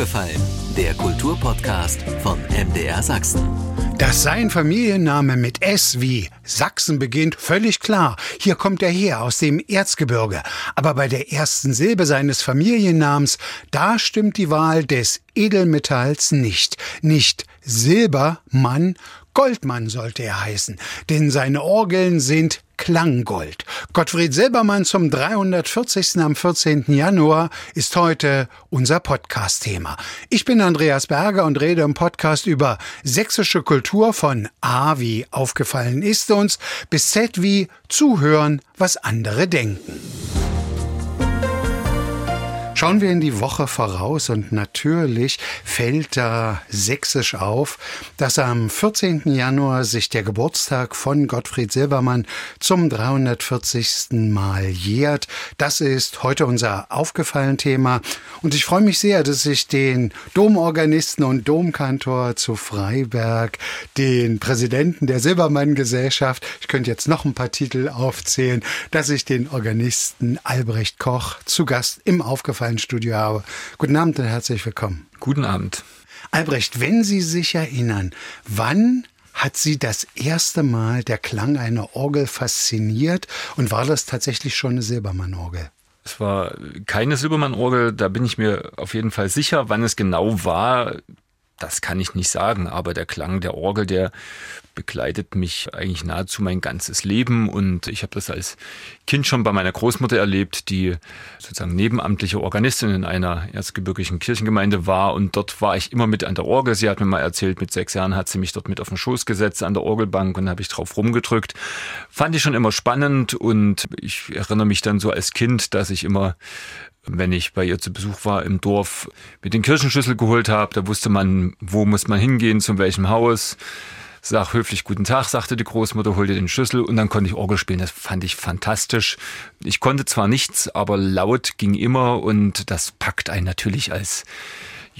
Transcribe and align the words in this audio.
aufgefallen? 0.00 0.40
Der 0.78 0.94
Kulturpodcast 0.94 2.00
von 2.22 2.38
MDR 2.48 3.02
Sachsen. 3.02 3.46
Dass 3.98 4.22
sein 4.22 4.48
Familienname 4.48 5.36
mit 5.36 5.60
S 5.62 6.00
wie 6.00 6.30
Sachsen 6.42 6.98
beginnt, 6.98 7.34
völlig 7.34 7.80
klar. 7.80 8.16
Hier 8.40 8.54
kommt 8.54 8.82
er 8.82 8.88
her 8.88 9.20
aus 9.20 9.38
dem 9.38 9.62
Erzgebirge. 9.68 10.42
Aber 10.74 10.94
bei 10.94 11.06
der 11.06 11.30
ersten 11.34 11.74
Silbe 11.74 12.06
seines 12.06 12.40
Familiennamens, 12.40 13.36
da 13.70 13.98
stimmt 13.98 14.38
die 14.38 14.48
Wahl 14.48 14.86
des 14.86 15.20
Edelmetalls 15.34 16.32
nicht. 16.32 16.78
Nicht 17.02 17.44
Silbermann, 17.60 18.94
Goldmann 19.34 19.88
sollte 19.88 20.22
er 20.22 20.44
heißen, 20.44 20.78
denn 21.08 21.30
seine 21.30 21.62
Orgeln 21.62 22.20
sind 22.20 22.62
Klanggold. 22.76 23.64
Gottfried 23.92 24.32
Silbermann 24.32 24.84
zum 24.84 25.10
340. 25.10 26.18
am 26.18 26.34
14. 26.34 26.86
Januar 26.88 27.50
ist 27.74 27.94
heute 27.94 28.48
unser 28.70 29.00
Podcast-Thema. 29.00 29.96
Ich 30.30 30.46
bin 30.46 30.60
Andreas 30.62 31.06
Berger 31.06 31.44
und 31.44 31.60
rede 31.60 31.82
im 31.82 31.92
Podcast 31.94 32.46
über 32.46 32.78
sächsische 33.04 33.62
Kultur 33.62 34.14
von 34.14 34.48
A 34.62 34.98
wie 34.98 35.26
aufgefallen 35.30 36.02
ist 36.02 36.30
uns 36.30 36.58
bis 36.88 37.10
Z 37.10 37.42
wie 37.42 37.68
zuhören, 37.88 38.62
was 38.78 38.96
andere 38.96 39.46
denken. 39.46 40.00
Schauen 42.80 43.02
wir 43.02 43.10
in 43.10 43.20
die 43.20 43.40
Woche 43.40 43.66
voraus 43.66 44.30
und 44.30 44.52
natürlich 44.52 45.38
fällt 45.64 46.16
da 46.16 46.62
sächsisch 46.70 47.34
auf, 47.34 47.78
dass 48.16 48.38
am 48.38 48.70
14. 48.70 49.24
Januar 49.26 49.84
sich 49.84 50.08
der 50.08 50.22
Geburtstag 50.22 50.96
von 50.96 51.26
Gottfried 51.26 51.70
Silbermann 51.70 52.26
zum 52.58 52.88
340. 52.88 54.30
Mal 54.30 54.64
jährt. 54.64 55.28
Das 55.58 55.82
ist 55.82 56.22
heute 56.22 56.46
unser 56.46 56.86
aufgefallen 56.90 57.58
Thema 57.58 58.00
und 58.40 58.54
ich 58.54 58.64
freue 58.64 58.80
mich 58.80 58.98
sehr, 58.98 59.24
dass 59.24 59.44
ich 59.44 59.68
den 59.68 60.14
Domorganisten 60.32 61.22
und 61.22 61.46
Domkantor 61.46 62.36
zu 62.36 62.56
Freiberg, 62.56 63.58
den 63.98 64.38
Präsidenten 64.38 65.06
der 65.06 65.20
Silbermann 65.20 65.74
Gesellschaft, 65.74 66.46
ich 66.62 66.68
könnte 66.68 66.90
jetzt 66.90 67.08
noch 67.08 67.26
ein 67.26 67.34
paar 67.34 67.52
Titel 67.52 67.90
aufzählen, 67.90 68.64
dass 68.90 69.10
ich 69.10 69.26
den 69.26 69.50
Organisten 69.50 70.38
Albrecht 70.44 70.98
Koch 70.98 71.36
zu 71.44 71.66
Gast 71.66 72.00
im 72.06 72.22
aufgefallen 72.22 72.69
Studio 72.78 73.14
habe. 73.14 73.44
Guten 73.78 73.96
Abend 73.96 74.18
und 74.18 74.26
herzlich 74.26 74.64
willkommen. 74.64 75.06
Guten 75.18 75.44
Abend. 75.44 75.84
Albrecht, 76.30 76.80
wenn 76.80 77.04
Sie 77.04 77.20
sich 77.20 77.54
erinnern, 77.54 78.12
wann 78.46 79.06
hat 79.32 79.56
Sie 79.56 79.78
das 79.78 80.06
erste 80.14 80.62
Mal 80.62 81.02
der 81.02 81.18
Klang 81.18 81.56
einer 81.56 81.96
Orgel 81.96 82.26
fasziniert 82.26 83.26
und 83.56 83.70
war 83.70 83.86
das 83.86 84.06
tatsächlich 84.06 84.56
schon 84.56 84.72
eine 84.72 84.82
Silbermann-Orgel? 84.82 85.70
Es 86.04 86.20
war 86.20 86.54
keine 86.86 87.16
Silbermann-Orgel, 87.16 87.92
da 87.92 88.08
bin 88.08 88.24
ich 88.24 88.38
mir 88.38 88.72
auf 88.76 88.94
jeden 88.94 89.10
Fall 89.10 89.28
sicher. 89.28 89.68
Wann 89.68 89.82
es 89.82 89.96
genau 89.96 90.44
war, 90.44 90.96
das 91.60 91.80
kann 91.80 92.00
ich 92.00 92.14
nicht 92.14 92.28
sagen, 92.28 92.66
aber 92.66 92.94
der 92.94 93.06
Klang 93.06 93.40
der 93.40 93.54
Orgel, 93.54 93.86
der 93.86 94.10
begleitet 94.74 95.34
mich 95.34 95.74
eigentlich 95.74 96.04
nahezu 96.04 96.42
mein 96.42 96.60
ganzes 96.60 97.04
Leben 97.04 97.48
und 97.48 97.86
ich 97.86 98.02
habe 98.02 98.14
das 98.14 98.30
als 98.30 98.56
Kind 99.06 99.26
schon 99.26 99.42
bei 99.42 99.52
meiner 99.52 99.72
Großmutter 99.72 100.16
erlebt, 100.16 100.70
die 100.70 100.96
sozusagen 101.38 101.74
nebenamtliche 101.74 102.40
Organistin 102.40 102.90
in 102.90 103.04
einer 103.04 103.48
erzgebirgischen 103.52 104.20
Kirchengemeinde 104.20 104.86
war 104.86 105.12
und 105.14 105.36
dort 105.36 105.60
war 105.60 105.76
ich 105.76 105.92
immer 105.92 106.06
mit 106.06 106.24
an 106.24 106.34
der 106.34 106.46
Orgel. 106.46 106.74
Sie 106.74 106.88
hat 106.88 107.00
mir 107.00 107.06
mal 107.06 107.20
erzählt, 107.20 107.60
mit 107.60 107.72
sechs 107.72 107.94
Jahren 107.94 108.16
hat 108.16 108.28
sie 108.28 108.38
mich 108.38 108.52
dort 108.52 108.68
mit 108.68 108.80
auf 108.80 108.88
den 108.88 108.96
Schoß 108.96 109.26
gesetzt 109.26 109.62
an 109.62 109.74
der 109.74 109.82
Orgelbank 109.82 110.38
und 110.38 110.48
habe 110.48 110.62
ich 110.62 110.68
drauf 110.68 110.96
rumgedrückt. 110.96 111.52
Fand 112.08 112.34
ich 112.34 112.42
schon 112.42 112.54
immer 112.54 112.72
spannend 112.72 113.34
und 113.34 113.86
ich 114.00 114.34
erinnere 114.34 114.66
mich 114.66 114.80
dann 114.80 115.00
so 115.00 115.10
als 115.10 115.32
Kind, 115.32 115.74
dass 115.74 115.90
ich 115.90 116.04
immer 116.04 116.36
wenn 117.06 117.32
ich 117.32 117.52
bei 117.52 117.64
ihr 117.64 117.78
zu 117.78 117.92
Besuch 117.92 118.24
war 118.24 118.44
im 118.44 118.60
Dorf, 118.60 119.10
mit 119.42 119.54
den 119.54 119.62
Kirchenschlüssel 119.62 120.16
geholt 120.16 120.48
habe. 120.48 120.74
Da 120.74 120.86
wusste 120.86 121.08
man, 121.08 121.54
wo 121.60 121.84
muss 121.84 122.08
man 122.08 122.20
hingehen, 122.20 122.60
zu 122.60 122.78
welchem 122.78 123.08
Haus. 123.08 123.56
Sag 124.22 124.52
höflich 124.52 124.84
guten 124.84 125.04
Tag, 125.04 125.28
sagte 125.28 125.56
die 125.56 125.64
Großmutter, 125.64 126.14
hol 126.14 126.26
dir 126.26 126.34
den 126.34 126.48
Schlüssel 126.48 126.82
und 126.82 126.96
dann 126.96 127.08
konnte 127.08 127.30
ich 127.30 127.36
Orgel 127.36 127.56
spielen. 127.56 127.78
Das 127.78 127.90
fand 127.90 128.22
ich 128.22 128.36
fantastisch. 128.36 129.16
Ich 129.64 129.80
konnte 129.80 130.04
zwar 130.04 130.28
nichts, 130.28 130.68
aber 130.68 130.98
laut 130.98 131.56
ging 131.56 131.72
immer 131.72 132.22
und 132.22 132.70
das 132.70 132.92
packt 132.92 133.30
einen 133.30 133.46
natürlich 133.46 133.92
als 133.92 134.24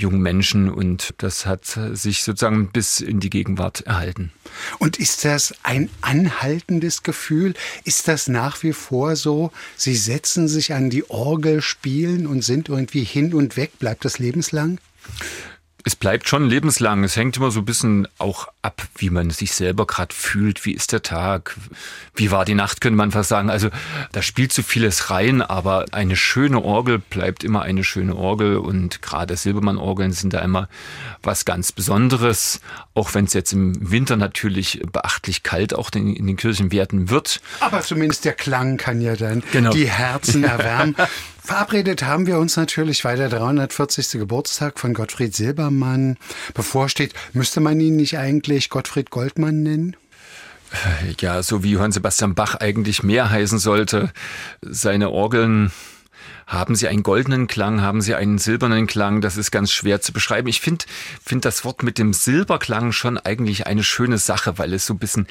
jungen 0.01 0.21
Menschen 0.21 0.71
und 0.71 1.15
das 1.19 1.47
hat 1.47 1.79
sich 1.93 2.23
sozusagen 2.23 2.71
bis 2.71 3.01
in 3.01 3.21
die 3.21 3.31
Gegenwart 3.31 3.83
erhalten. 3.83 4.33
Und 4.79 4.99
ist 4.99 5.25
das 5.25 5.55
ein 5.63 5.91
anhaltendes 6.01 7.03
Gefühl? 7.03 7.55
Ist 7.85 8.09
das 8.09 8.29
nach 8.29 8.63
wie 8.63 8.73
vor 8.73 9.17
so? 9.17 9.53
Sie 9.77 9.95
setzen 9.95 10.49
sich 10.49 10.73
an 10.73 10.91
die 10.91 11.09
Orgel, 11.11 11.63
spielen 11.63 12.27
und 12.27 12.43
sind 12.43 12.69
irgendwie 12.69 13.05
hin 13.05 13.35
und 13.35 13.57
weg. 13.57 13.79
Bleibt 13.79 14.05
das 14.05 14.19
lebenslang? 14.19 14.79
Es 15.85 15.97
bleibt 15.97 16.29
schon 16.29 16.49
lebenslang. 16.49 17.05
Es 17.05 17.17
hängt 17.17 17.37
immer 17.37 17.51
so 17.51 17.61
ein 17.61 17.65
bisschen 17.65 18.07
auch 18.19 18.49
ab, 18.63 18.83
wie 18.97 19.11
man 19.11 19.31
sich 19.31 19.53
selber 19.53 19.87
gerade 19.87 20.15
fühlt. 20.15 20.65
Wie 20.67 20.73
ist 20.73 20.93
der 20.93 21.03
Tag? 21.03 21.57
Wie 22.15 22.31
war 22.31 22.45
die 22.45 22.55
Nacht, 22.55 22.81
könnte 22.81 22.97
man 22.97 23.11
fast 23.11 23.31
sagen. 23.31 23.49
Also 23.49 23.71
da 24.13 24.21
spielt 24.21 24.53
so 24.53 24.63
vieles 24.63 25.11
rein, 25.11 25.41
aber 25.43 25.87
eine 25.93 26.17
schöne 26.17 26.63
Orgel 26.63 26.99
bleibt 26.99 27.45
immer 27.45 27.63
eine 27.63 27.85
schöne 27.85 28.15
Orgel 28.15 28.59
und 28.59 29.01
gerade 29.01 29.37
Silbermann-Orgeln 29.37 30.13
sind 30.13 30.35
da 30.35 30.41
immer 30.41 30.69
was 31.23 31.45
ganz 31.45 31.73
Besonderes. 31.73 32.61
Auch 32.95 33.15
wenn 33.15 33.25
es 33.25 33.33
jetzt 33.33 33.53
im 33.53 33.91
Winter 33.91 34.17
natürlich 34.17 34.83
beachtlich 34.93 35.43
kalt 35.43 35.75
auch 35.75 35.91
in, 35.95 36.27
den 36.27 36.37
Kirchen 36.37 36.73
werden 36.73 37.09
wird. 37.09 37.41
Aber 37.61 37.81
zumindest 37.81 38.25
der 38.25 38.35
Klang 38.35 38.77
kann 38.77 39.01
ja 39.01 39.17
dann 39.17 39.43
genau. 39.53 39.71
die 39.71 39.89
Herzen 39.89 40.45
erwärmen. 40.45 40.95
Verabredet 41.51 42.05
haben 42.05 42.29
wir 42.29 42.39
uns 42.39 42.57
natürlich, 42.57 43.05
weil 43.05 43.17
der 43.17 43.29
340. 43.29 44.21
Geburtstag 44.21 44.79
von 44.79 44.95
Gottfried 44.95 45.35
Silbermann 45.35 46.17
bevorsteht. 46.55 47.13
Müsste 47.33 47.59
man 47.59 47.81
ihn 47.81 47.97
nicht 47.97 48.17
eigentlich 48.19 48.71
Gottfried 48.71 49.11
Goldmann 49.11 49.65
nennen? 49.65 49.97
Ja, 51.19 51.43
so 51.43 51.65
wie 51.65 51.73
Johann 51.73 51.91
Sebastian 51.91 52.37
Bach 52.37 52.55
eigentlich 52.55 53.03
mehr 53.03 53.31
heißen 53.31 53.59
sollte. 53.59 54.13
Seine 54.63 55.11
Orgeln 55.11 55.73
haben 56.47 56.77
sie 56.77 56.87
einen 56.87 57.03
goldenen 57.03 57.49
Klang, 57.49 57.81
haben 57.81 58.01
sie 58.01 58.15
einen 58.15 58.39
silbernen 58.39 58.87
Klang? 58.87 59.21
Das 59.21 59.37
ist 59.37 59.51
ganz 59.51 59.73
schwer 59.73 60.01
zu 60.01 60.13
beschreiben. 60.13 60.47
Ich 60.47 60.61
finde 60.61 60.85
find 61.21 61.45
das 61.45 61.65
Wort 61.65 61.83
mit 61.83 61.99
dem 61.99 62.13
Silberklang 62.13 62.93
schon 62.93 63.19
eigentlich 63.19 63.67
eine 63.67 63.83
schöne 63.83 64.19
Sache, 64.19 64.59
weil 64.59 64.73
es 64.73 64.87
so 64.87 64.95
ein 64.95 65.01
bisschen 65.01 65.27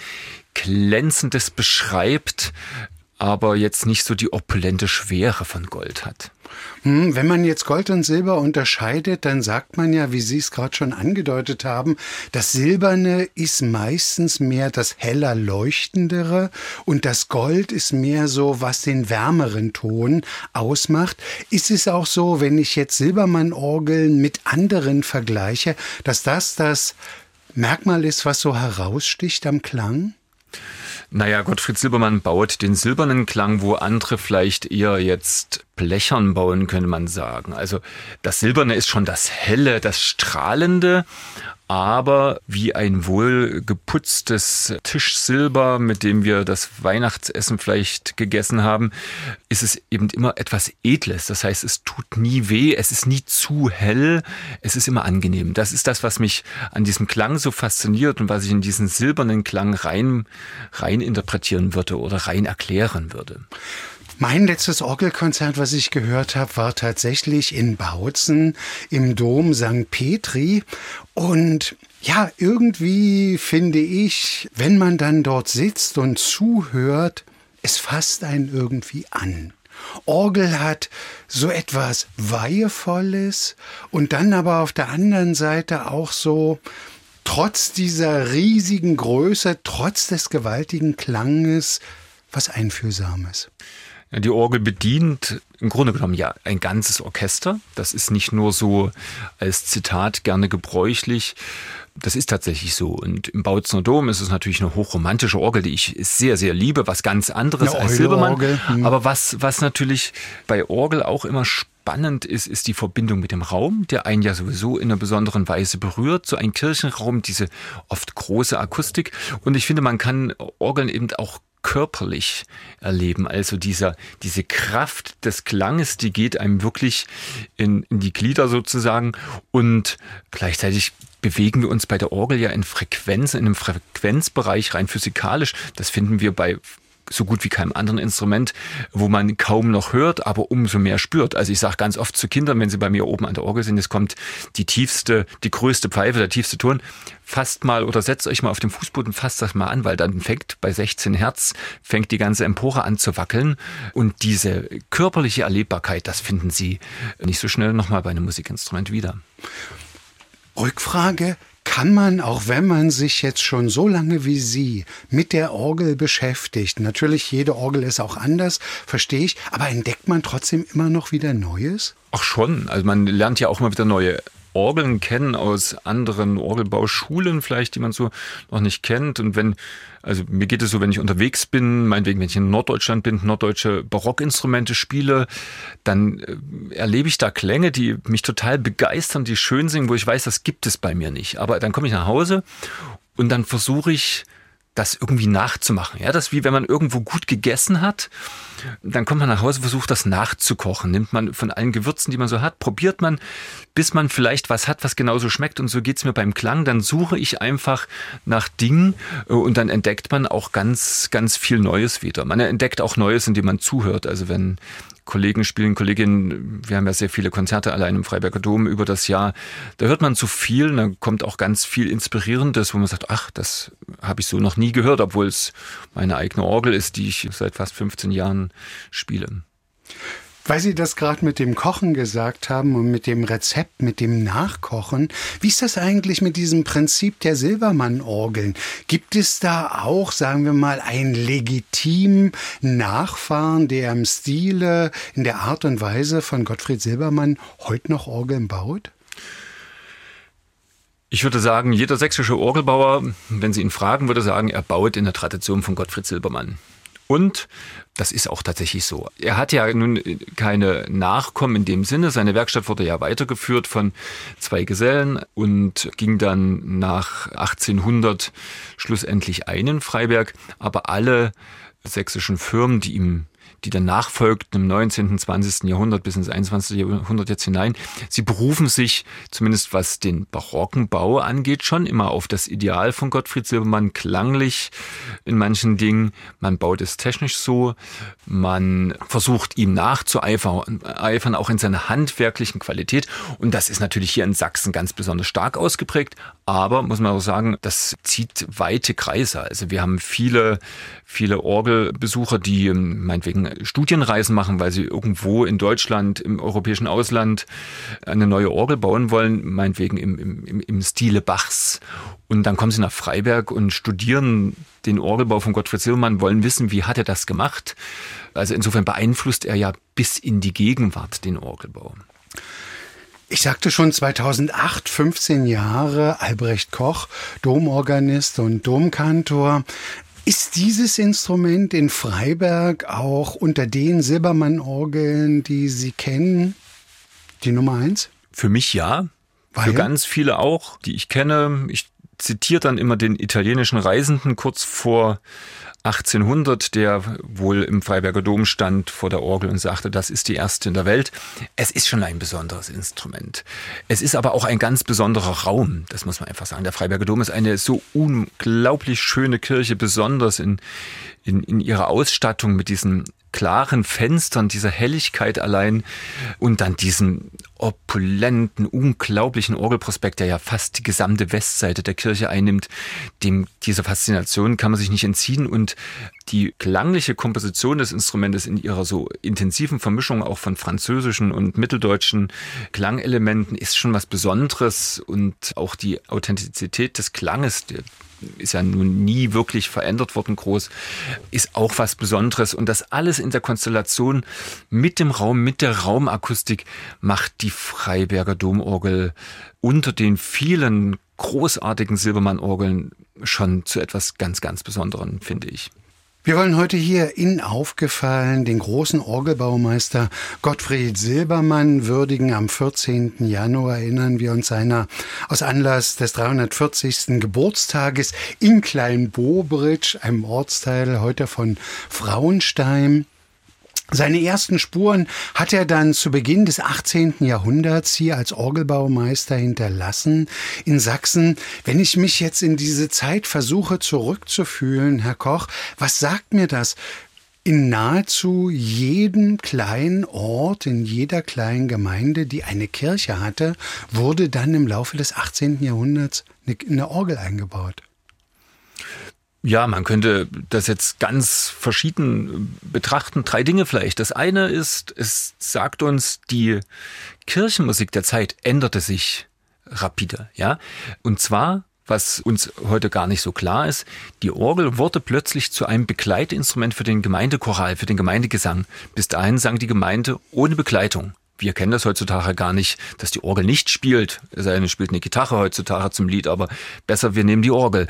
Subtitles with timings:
[0.53, 2.52] glänzendes beschreibt,
[3.19, 6.31] aber jetzt nicht so die opulente Schwere von Gold hat.
[6.84, 10.52] Hm, wenn man jetzt Gold und Silber unterscheidet, dann sagt man ja, wie Sie es
[10.52, 11.97] gerade schon angedeutet haben,
[12.31, 16.50] das Silberne ist meistens mehr das heller leuchtendere
[16.85, 20.22] und das Gold ist mehr so, was den wärmeren Ton
[20.53, 21.18] ausmacht.
[21.50, 26.96] Ist es auch so, wenn ich jetzt Silbermann-Orgeln mit anderen vergleiche, dass das das
[27.53, 30.13] Merkmal ist, was so heraussticht am Klang?
[31.12, 36.88] Naja, Gottfried Silbermann baut den silbernen Klang, wo andere vielleicht eher jetzt blechern bauen, könnte
[36.88, 37.53] man sagen.
[37.53, 37.79] Also
[38.22, 41.06] das Silberne ist schon das Helle, das Strahlende,
[41.69, 48.91] aber wie ein wohl geputztes Tischsilber, mit dem wir das Weihnachtsessen vielleicht gegessen haben,
[49.47, 51.28] ist es eben immer etwas Edles.
[51.28, 54.23] Das heißt, es tut nie weh, es ist nie zu hell,
[54.61, 55.53] es ist immer angenehm.
[55.53, 58.87] Das ist das, was mich an diesem Klang so fasziniert und was ich in diesen
[58.87, 60.25] silbernen Klang rein,
[60.73, 63.41] rein interpretieren würde oder rein erklären würde.
[64.22, 68.58] Mein letztes Orgelkonzert, was ich gehört habe, war tatsächlich in Bautzen
[68.90, 69.90] im Dom St.
[69.90, 70.62] Petri.
[71.14, 77.24] Und ja, irgendwie finde ich, wenn man dann dort sitzt und zuhört,
[77.62, 79.54] es fasst einen irgendwie an.
[80.04, 80.90] Orgel hat
[81.30, 83.56] so etwas Weihevolles
[83.90, 86.60] und dann aber auf der anderen Seite auch so,
[87.24, 91.80] trotz dieser riesigen Größe, trotz des gewaltigen Klanges,
[92.34, 93.50] was Einfühlsames.
[94.11, 97.59] Die Orgel bedient im Grunde genommen ja ein ganzes Orchester.
[97.76, 98.91] Das ist nicht nur so
[99.38, 101.35] als Zitat gerne gebräuchlich.
[101.96, 102.90] Das ist tatsächlich so.
[102.90, 106.88] Und im Bautzner Dom ist es natürlich eine hochromantische Orgel, die ich sehr, sehr liebe.
[106.88, 108.40] Was ganz anderes Eine als Silbermann.
[108.40, 108.85] Hm.
[108.85, 110.14] Aber was, was natürlich
[110.47, 114.34] bei Orgel auch immer spannend ist, ist die Verbindung mit dem Raum, der einen ja
[114.34, 116.26] sowieso in einer besonderen Weise berührt.
[116.26, 117.47] So ein Kirchenraum, diese
[117.90, 119.11] oft große Akustik.
[119.41, 122.46] Und ich finde, man kann Orgeln eben auch körperlich
[122.79, 123.28] erleben.
[123.28, 127.06] Also dieser, diese Kraft des Klanges, die geht einem wirklich
[127.58, 129.11] in, in die Glieder sozusagen.
[129.52, 129.97] Und
[130.32, 135.53] gleichzeitig bewegen wir uns bei der Orgel ja in Frequenz, in einem Frequenzbereich rein physikalisch.
[135.76, 136.58] Das finden wir bei
[137.09, 138.53] so gut wie keinem anderen Instrument,
[138.91, 141.35] wo man kaum noch hört, aber umso mehr spürt.
[141.35, 143.64] Also ich sage ganz oft zu Kindern, wenn sie bei mir oben an der Orgel
[143.64, 144.16] sind, es kommt
[144.56, 146.82] die tiefste, die größte Pfeife, der tiefste Ton.
[147.23, 150.20] Fasst mal oder setzt euch mal auf den Fußboden, fasst das mal an, weil dann
[150.20, 151.53] fängt bei 16 Hertz,
[151.84, 153.56] fängt die ganze Empore an zu wackeln.
[153.94, 156.79] Und diese körperliche Erlebbarkeit, das finden Sie
[157.20, 159.20] nicht so schnell nochmal bei einem Musikinstrument wieder.
[160.58, 161.38] Rückfrage,
[161.79, 165.96] kann man, auch wenn man sich jetzt schon so lange wie Sie mit der Orgel
[165.96, 171.14] beschäftigt, natürlich jede Orgel ist auch anders, verstehe ich, aber entdeckt man trotzdem immer noch
[171.14, 171.96] wieder Neues?
[172.11, 174.22] Ach schon, also man lernt ja auch mal wieder neue
[174.59, 178.09] Orgeln kennen aus anderen Orgelbauschulen vielleicht, die man so
[178.52, 179.20] noch nicht kennt.
[179.20, 179.56] Und wenn,
[180.02, 183.22] also mir geht es so, wenn ich unterwegs bin, meinetwegen, wenn ich in Norddeutschland bin,
[183.23, 185.28] norddeutsche Barockinstrumente spiele,
[185.84, 190.06] dann äh, erlebe ich da Klänge, die mich total begeistern, die schön singen, wo ich
[190.06, 191.38] weiß, das gibt es bei mir nicht.
[191.38, 192.44] Aber dann komme ich nach Hause
[193.16, 194.26] und dann versuche ich,
[194.76, 196.02] das irgendwie nachzumachen.
[196.02, 198.10] Ja, das ist wie wenn man irgendwo gut gegessen hat,
[198.82, 202.28] dann kommt man nach Hause, versucht das nachzukochen, nimmt man von allen Gewürzen, die man
[202.28, 203.20] so hat, probiert man,
[203.76, 206.82] bis man vielleicht was hat, was genauso schmeckt und so geht's mir beim Klang, dann
[206.82, 207.88] suche ich einfach
[208.26, 208.94] nach Dingen
[209.28, 212.26] äh, und dann entdeckt man auch ganz, ganz viel Neues wieder.
[212.26, 214.08] Man entdeckt auch Neues, indem man zuhört.
[214.08, 214.58] Also wenn
[215.09, 219.08] Kollegen spielen, Kolleginnen, wir haben ja sehr viele Konzerte allein im Freiberger Dom über das
[219.08, 219.34] Jahr.
[219.78, 223.32] Da hört man zu viel, da kommt auch ganz viel Inspirierendes, wo man sagt, ach,
[223.32, 223.72] das
[224.03, 225.52] habe ich so noch nie gehört, obwohl es
[225.96, 228.52] meine eigene Orgel ist, die ich seit fast 15 Jahren
[228.91, 229.41] spiele.
[230.49, 234.23] Weil Sie das gerade mit dem Kochen gesagt haben und mit dem Rezept, mit dem
[234.23, 235.09] Nachkochen,
[235.41, 238.55] wie ist das eigentlich mit diesem Prinzip der Silbermann-Orgeln?
[238.87, 242.31] Gibt es da auch, sagen wir mal, einen legitimen
[242.61, 248.47] Nachfahren, der im Stile, in der Art und Weise von Gottfried Silbermann heute noch Orgeln
[248.47, 248.90] baut?
[251.11, 255.03] Ich würde sagen, jeder sächsische Orgelbauer, wenn Sie ihn fragen, würde sagen, er baut in
[255.03, 256.57] der Tradition von Gottfried Silbermann.
[257.12, 257.48] Und
[257.98, 259.10] das ist auch tatsächlich so.
[259.20, 260.00] Er hat ja nun
[260.36, 262.12] keine Nachkommen in dem Sinne.
[262.12, 263.94] Seine Werkstatt wurde ja weitergeführt von
[264.38, 268.32] zwei Gesellen und ging dann nach 1800
[268.77, 270.34] schlussendlich ein in Freiberg.
[270.60, 271.32] Aber alle
[271.84, 273.25] sächsischen Firmen, die ihm
[273.63, 275.70] die dann nachfolgten im 19., 20.
[275.70, 276.77] Jahrhundert bis ins 21.
[276.77, 277.75] Jahrhundert jetzt hinein.
[278.10, 283.10] Sie berufen sich, zumindest was den barocken Bau angeht, schon immer auf das Ideal von
[283.10, 284.72] Gottfried Silbermann, klanglich
[285.25, 286.12] in manchen Dingen.
[286.39, 287.75] Man baut es technisch so,
[288.25, 293.08] man versucht ihm nachzueifern, auch in seiner handwerklichen Qualität.
[293.38, 296.15] Und das ist natürlich hier in Sachsen ganz besonders stark ausgeprägt.
[296.50, 299.43] Aber muss man auch sagen, das zieht weite Kreise.
[299.43, 300.57] Also wir haben viele,
[301.05, 307.46] viele Orgelbesucher, die ähm, meinetwegen Studienreisen machen, weil sie irgendwo in Deutschland, im europäischen Ausland
[308.03, 311.82] eine neue Orgel bauen wollen, meinetwegen im, im, im Stile Bachs.
[312.27, 314.56] Und dann kommen sie nach Freiberg und studieren
[314.88, 317.75] den Orgelbau von Gottfried Silbermann, wollen wissen, wie hat er das gemacht.
[318.34, 321.94] Also insofern beeinflusst er ja bis in die Gegenwart den Orgelbau.
[323.32, 327.08] Ich sagte schon 2008, 15 Jahre, Albrecht Koch,
[327.44, 329.64] Domorganist und Domkantor.
[330.26, 336.56] Ist dieses Instrument in Freiberg auch unter den Silbermann-Orgeln, die Sie kennen,
[337.44, 338.10] die Nummer eins?
[338.32, 339.08] Für mich ja.
[339.54, 339.66] Weil?
[339.66, 341.68] Für ganz viele auch, die ich kenne.
[341.70, 345.20] Ich zitiere dann immer den italienischen Reisenden kurz vor
[345.84, 350.36] 1800, der wohl im Freiberger Dom stand vor der Orgel und sagte, das ist die
[350.36, 351.12] erste in der Welt.
[351.56, 353.46] Es ist schon ein besonderes Instrument.
[353.88, 356.64] Es ist aber auch ein ganz besonderer Raum, das muss man einfach sagen.
[356.64, 360.60] Der Freiberger Dom ist eine so unglaublich schöne Kirche, besonders in,
[361.24, 365.84] in, in ihrer Ausstattung mit diesen klaren Fenstern, dieser Helligkeit allein
[366.40, 372.70] und dann diesen opulenten, unglaublichen Orgelprospekt, der ja fast die gesamte Westseite der Kirche einnimmt,
[373.22, 375.75] dem dieser Faszination kann man sich nicht entziehen und
[376.30, 382.32] die klangliche Komposition des Instrumentes in ihrer so intensiven Vermischung auch von französischen und mitteldeutschen
[382.72, 387.66] Klangelementen ist schon was Besonderes und auch die Authentizität des Klanges,
[388.38, 390.70] ist ja nun nie wirklich verändert worden groß,
[391.32, 392.54] ist auch was Besonderes.
[392.54, 394.24] Und das alles in der Konstellation
[394.70, 396.66] mit dem Raum, mit der Raumakustik
[397.02, 399.14] macht die Freiberger Domorgel
[399.62, 402.92] unter den vielen großartigen Silbermann-Orgeln
[403.24, 405.72] schon zu etwas ganz, ganz Besonderem, finde ich.
[406.22, 410.10] Wir wollen heute hier in Aufgefallen den großen Orgelbaumeister
[410.42, 412.34] Gottfried Silbermann würdigen.
[412.34, 413.14] Am 14.
[413.20, 414.88] Januar erinnern wir uns seiner
[415.30, 417.22] aus Anlass des 340.
[417.22, 418.12] Geburtstages
[418.42, 421.56] in Kleinbobritsch, einem Ortsteil heute von
[421.88, 423.06] Frauenstein.
[423.91, 427.15] Seine ersten Spuren hat er dann zu Beginn des 18.
[427.19, 430.27] Jahrhunderts hier als Orgelbaumeister hinterlassen
[430.65, 431.38] in Sachsen.
[431.65, 436.75] Wenn ich mich jetzt in diese Zeit versuche zurückzufühlen, Herr Koch, was sagt mir das?
[437.43, 443.53] In nahezu jedem kleinen Ort, in jeder kleinen Gemeinde, die eine Kirche hatte,
[443.91, 445.63] wurde dann im Laufe des 18.
[445.63, 446.25] Jahrhunderts
[446.69, 447.81] eine Orgel eingebaut.
[449.41, 453.24] Ja, man könnte das jetzt ganz verschieden betrachten.
[453.24, 454.00] Drei Dinge vielleicht.
[454.00, 456.60] Das eine ist, es sagt uns, die
[457.25, 459.27] Kirchenmusik der Zeit änderte sich
[459.65, 460.60] rapide, ja.
[461.03, 463.86] Und zwar, was uns heute gar nicht so klar ist,
[464.24, 468.65] die Orgel wurde plötzlich zu einem Begleitinstrument für den Gemeindechoral, für den Gemeindegesang.
[468.93, 473.24] Bis dahin sang die Gemeinde ohne Begleitung wir kennen das heutzutage gar nicht, dass die
[473.24, 474.22] Orgel nicht spielt.
[474.31, 476.48] Es spielt eine Gitarre heutzutage zum Lied, aber
[476.86, 477.88] besser, wir nehmen die Orgel.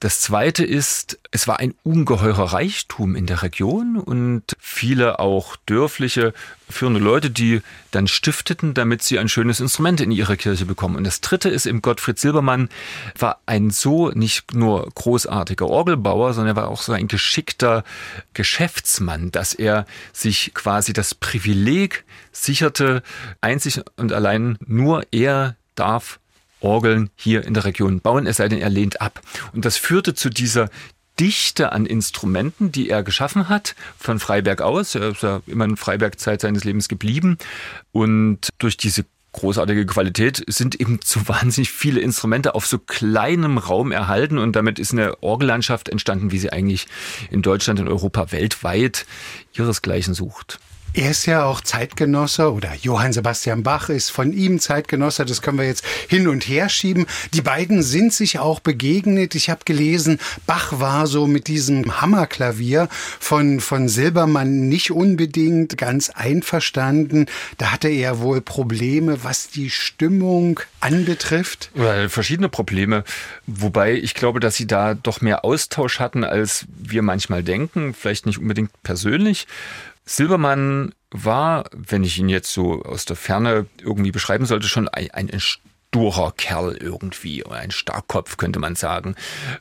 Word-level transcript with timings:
Das 0.00 0.20
zweite 0.20 0.64
ist, 0.64 1.18
es 1.30 1.48
war 1.48 1.58
ein 1.60 1.74
ungeheurer 1.82 2.52
Reichtum 2.52 3.14
in 3.14 3.26
der 3.26 3.42
Region 3.42 3.96
und 3.96 4.56
viele 4.58 5.18
auch 5.18 5.56
dörfliche 5.66 6.34
führende 6.68 7.00
Leute, 7.00 7.30
die 7.30 7.62
dann 7.90 8.06
stifteten, 8.06 8.74
damit 8.74 9.02
sie 9.02 9.18
ein 9.18 9.28
schönes 9.28 9.60
Instrument 9.60 10.00
in 10.00 10.10
ihre 10.10 10.36
Kirche 10.36 10.66
bekommen. 10.66 10.96
Und 10.96 11.04
das 11.04 11.20
dritte 11.20 11.48
ist 11.48 11.66
im 11.66 11.82
Gottfried 11.82 12.18
Silbermann 12.18 12.68
war 13.18 13.40
ein 13.46 13.70
so 13.70 14.10
nicht 14.10 14.54
nur 14.54 14.88
großartiger 14.94 15.66
Orgelbauer, 15.66 16.34
sondern 16.34 16.56
er 16.56 16.62
war 16.62 16.68
auch 16.68 16.82
so 16.82 16.92
ein 16.92 17.08
geschickter 17.08 17.84
Geschäftsmann, 18.34 19.30
dass 19.30 19.54
er 19.54 19.86
sich 20.12 20.52
quasi 20.54 20.92
das 20.92 21.14
Privileg 21.14 22.04
sicherte, 22.32 23.02
einzig 23.40 23.82
und 23.96 24.12
allein 24.12 24.58
nur 24.66 25.04
er 25.10 25.56
darf 25.74 26.18
Orgeln 26.60 27.10
hier 27.14 27.44
in 27.44 27.54
der 27.54 27.64
Region 27.64 28.00
bauen, 28.00 28.26
es 28.26 28.38
sei 28.38 28.48
denn, 28.48 28.58
er 28.58 28.70
lehnt 28.70 29.00
ab. 29.00 29.20
Und 29.52 29.64
das 29.64 29.76
führte 29.76 30.14
zu 30.14 30.28
dieser 30.28 30.70
Dichte 31.20 31.72
an 31.72 31.86
Instrumenten, 31.86 32.72
die 32.72 32.88
er 32.88 33.02
geschaffen 33.02 33.48
hat, 33.48 33.74
von 33.98 34.18
Freiberg 34.18 34.60
aus. 34.62 34.94
Er 34.94 35.10
ist 35.10 35.22
ja 35.22 35.40
immer 35.46 35.64
in 35.64 35.76
Freiberg 35.76 36.18
Zeit 36.18 36.40
seines 36.40 36.64
Lebens 36.64 36.88
geblieben. 36.88 37.38
Und 37.92 38.48
durch 38.58 38.76
diese 38.76 39.04
großartige 39.32 39.86
Qualität 39.86 40.44
sind 40.46 40.80
eben 40.80 41.00
zu 41.02 41.28
wahnsinnig 41.28 41.70
viele 41.70 42.00
Instrumente 42.00 42.54
auf 42.54 42.66
so 42.66 42.78
kleinem 42.78 43.58
Raum 43.58 43.92
erhalten 43.92 44.38
und 44.38 44.56
damit 44.56 44.78
ist 44.78 44.92
eine 44.92 45.22
Orgellandschaft 45.22 45.88
entstanden, 45.88 46.32
wie 46.32 46.38
sie 46.38 46.50
eigentlich 46.50 46.86
in 47.30 47.42
Deutschland, 47.42 47.80
und 47.80 47.88
Europa, 47.88 48.32
weltweit 48.32 49.06
ihresgleichen 49.52 50.14
sucht. 50.14 50.58
Er 50.94 51.10
ist 51.10 51.26
ja 51.26 51.44
auch 51.44 51.60
Zeitgenosse 51.60 52.52
oder 52.52 52.74
Johann 52.80 53.12
Sebastian 53.12 53.62
Bach 53.62 53.88
ist 53.88 54.10
von 54.10 54.32
ihm 54.32 54.58
Zeitgenosse. 54.58 55.24
Das 55.24 55.42
können 55.42 55.58
wir 55.58 55.66
jetzt 55.66 55.84
hin 56.08 56.26
und 56.28 56.48
her 56.48 56.68
schieben. 56.68 57.06
Die 57.34 57.42
beiden 57.42 57.82
sind 57.82 58.12
sich 58.12 58.38
auch 58.38 58.60
begegnet. 58.60 59.34
Ich 59.34 59.50
habe 59.50 59.60
gelesen, 59.64 60.18
Bach 60.46 60.80
war 60.80 61.06
so 61.06 61.26
mit 61.26 61.46
diesem 61.46 62.00
Hammerklavier 62.00 62.88
von, 63.20 63.60
von 63.60 63.88
Silbermann 63.88 64.68
nicht 64.68 64.90
unbedingt 64.90 65.76
ganz 65.76 66.10
einverstanden. 66.10 67.26
Da 67.58 67.70
hatte 67.72 67.88
er 67.88 68.20
wohl 68.20 68.40
Probleme, 68.40 69.22
was 69.22 69.50
die 69.50 69.70
Stimmung 69.70 70.58
anbetrifft. 70.80 71.70
Well, 71.74 72.08
verschiedene 72.08 72.48
Probleme. 72.48 73.04
Wobei 73.46 73.94
ich 73.94 74.14
glaube, 74.14 74.40
dass 74.40 74.56
sie 74.56 74.66
da 74.66 74.94
doch 74.94 75.20
mehr 75.20 75.44
Austausch 75.44 76.00
hatten, 76.00 76.24
als 76.24 76.64
wir 76.76 77.02
manchmal 77.02 77.42
denken. 77.42 77.94
Vielleicht 77.94 78.26
nicht 78.26 78.38
unbedingt 78.38 78.70
persönlich. 78.82 79.46
Silbermann 80.08 80.94
war, 81.10 81.64
wenn 81.72 82.02
ich 82.02 82.18
ihn 82.18 82.28
jetzt 82.28 82.52
so 82.52 82.82
aus 82.82 83.04
der 83.04 83.16
Ferne 83.16 83.66
irgendwie 83.80 84.10
beschreiben 84.10 84.46
sollte, 84.46 84.66
schon 84.66 84.88
ein, 84.88 85.10
ein 85.10 85.28
sturer 85.88 86.32
Kerl 86.36 86.76
irgendwie, 86.76 87.46
ein 87.46 87.70
Starkkopf 87.70 88.36
könnte 88.36 88.58
man 88.58 88.76
sagen. 88.76 89.14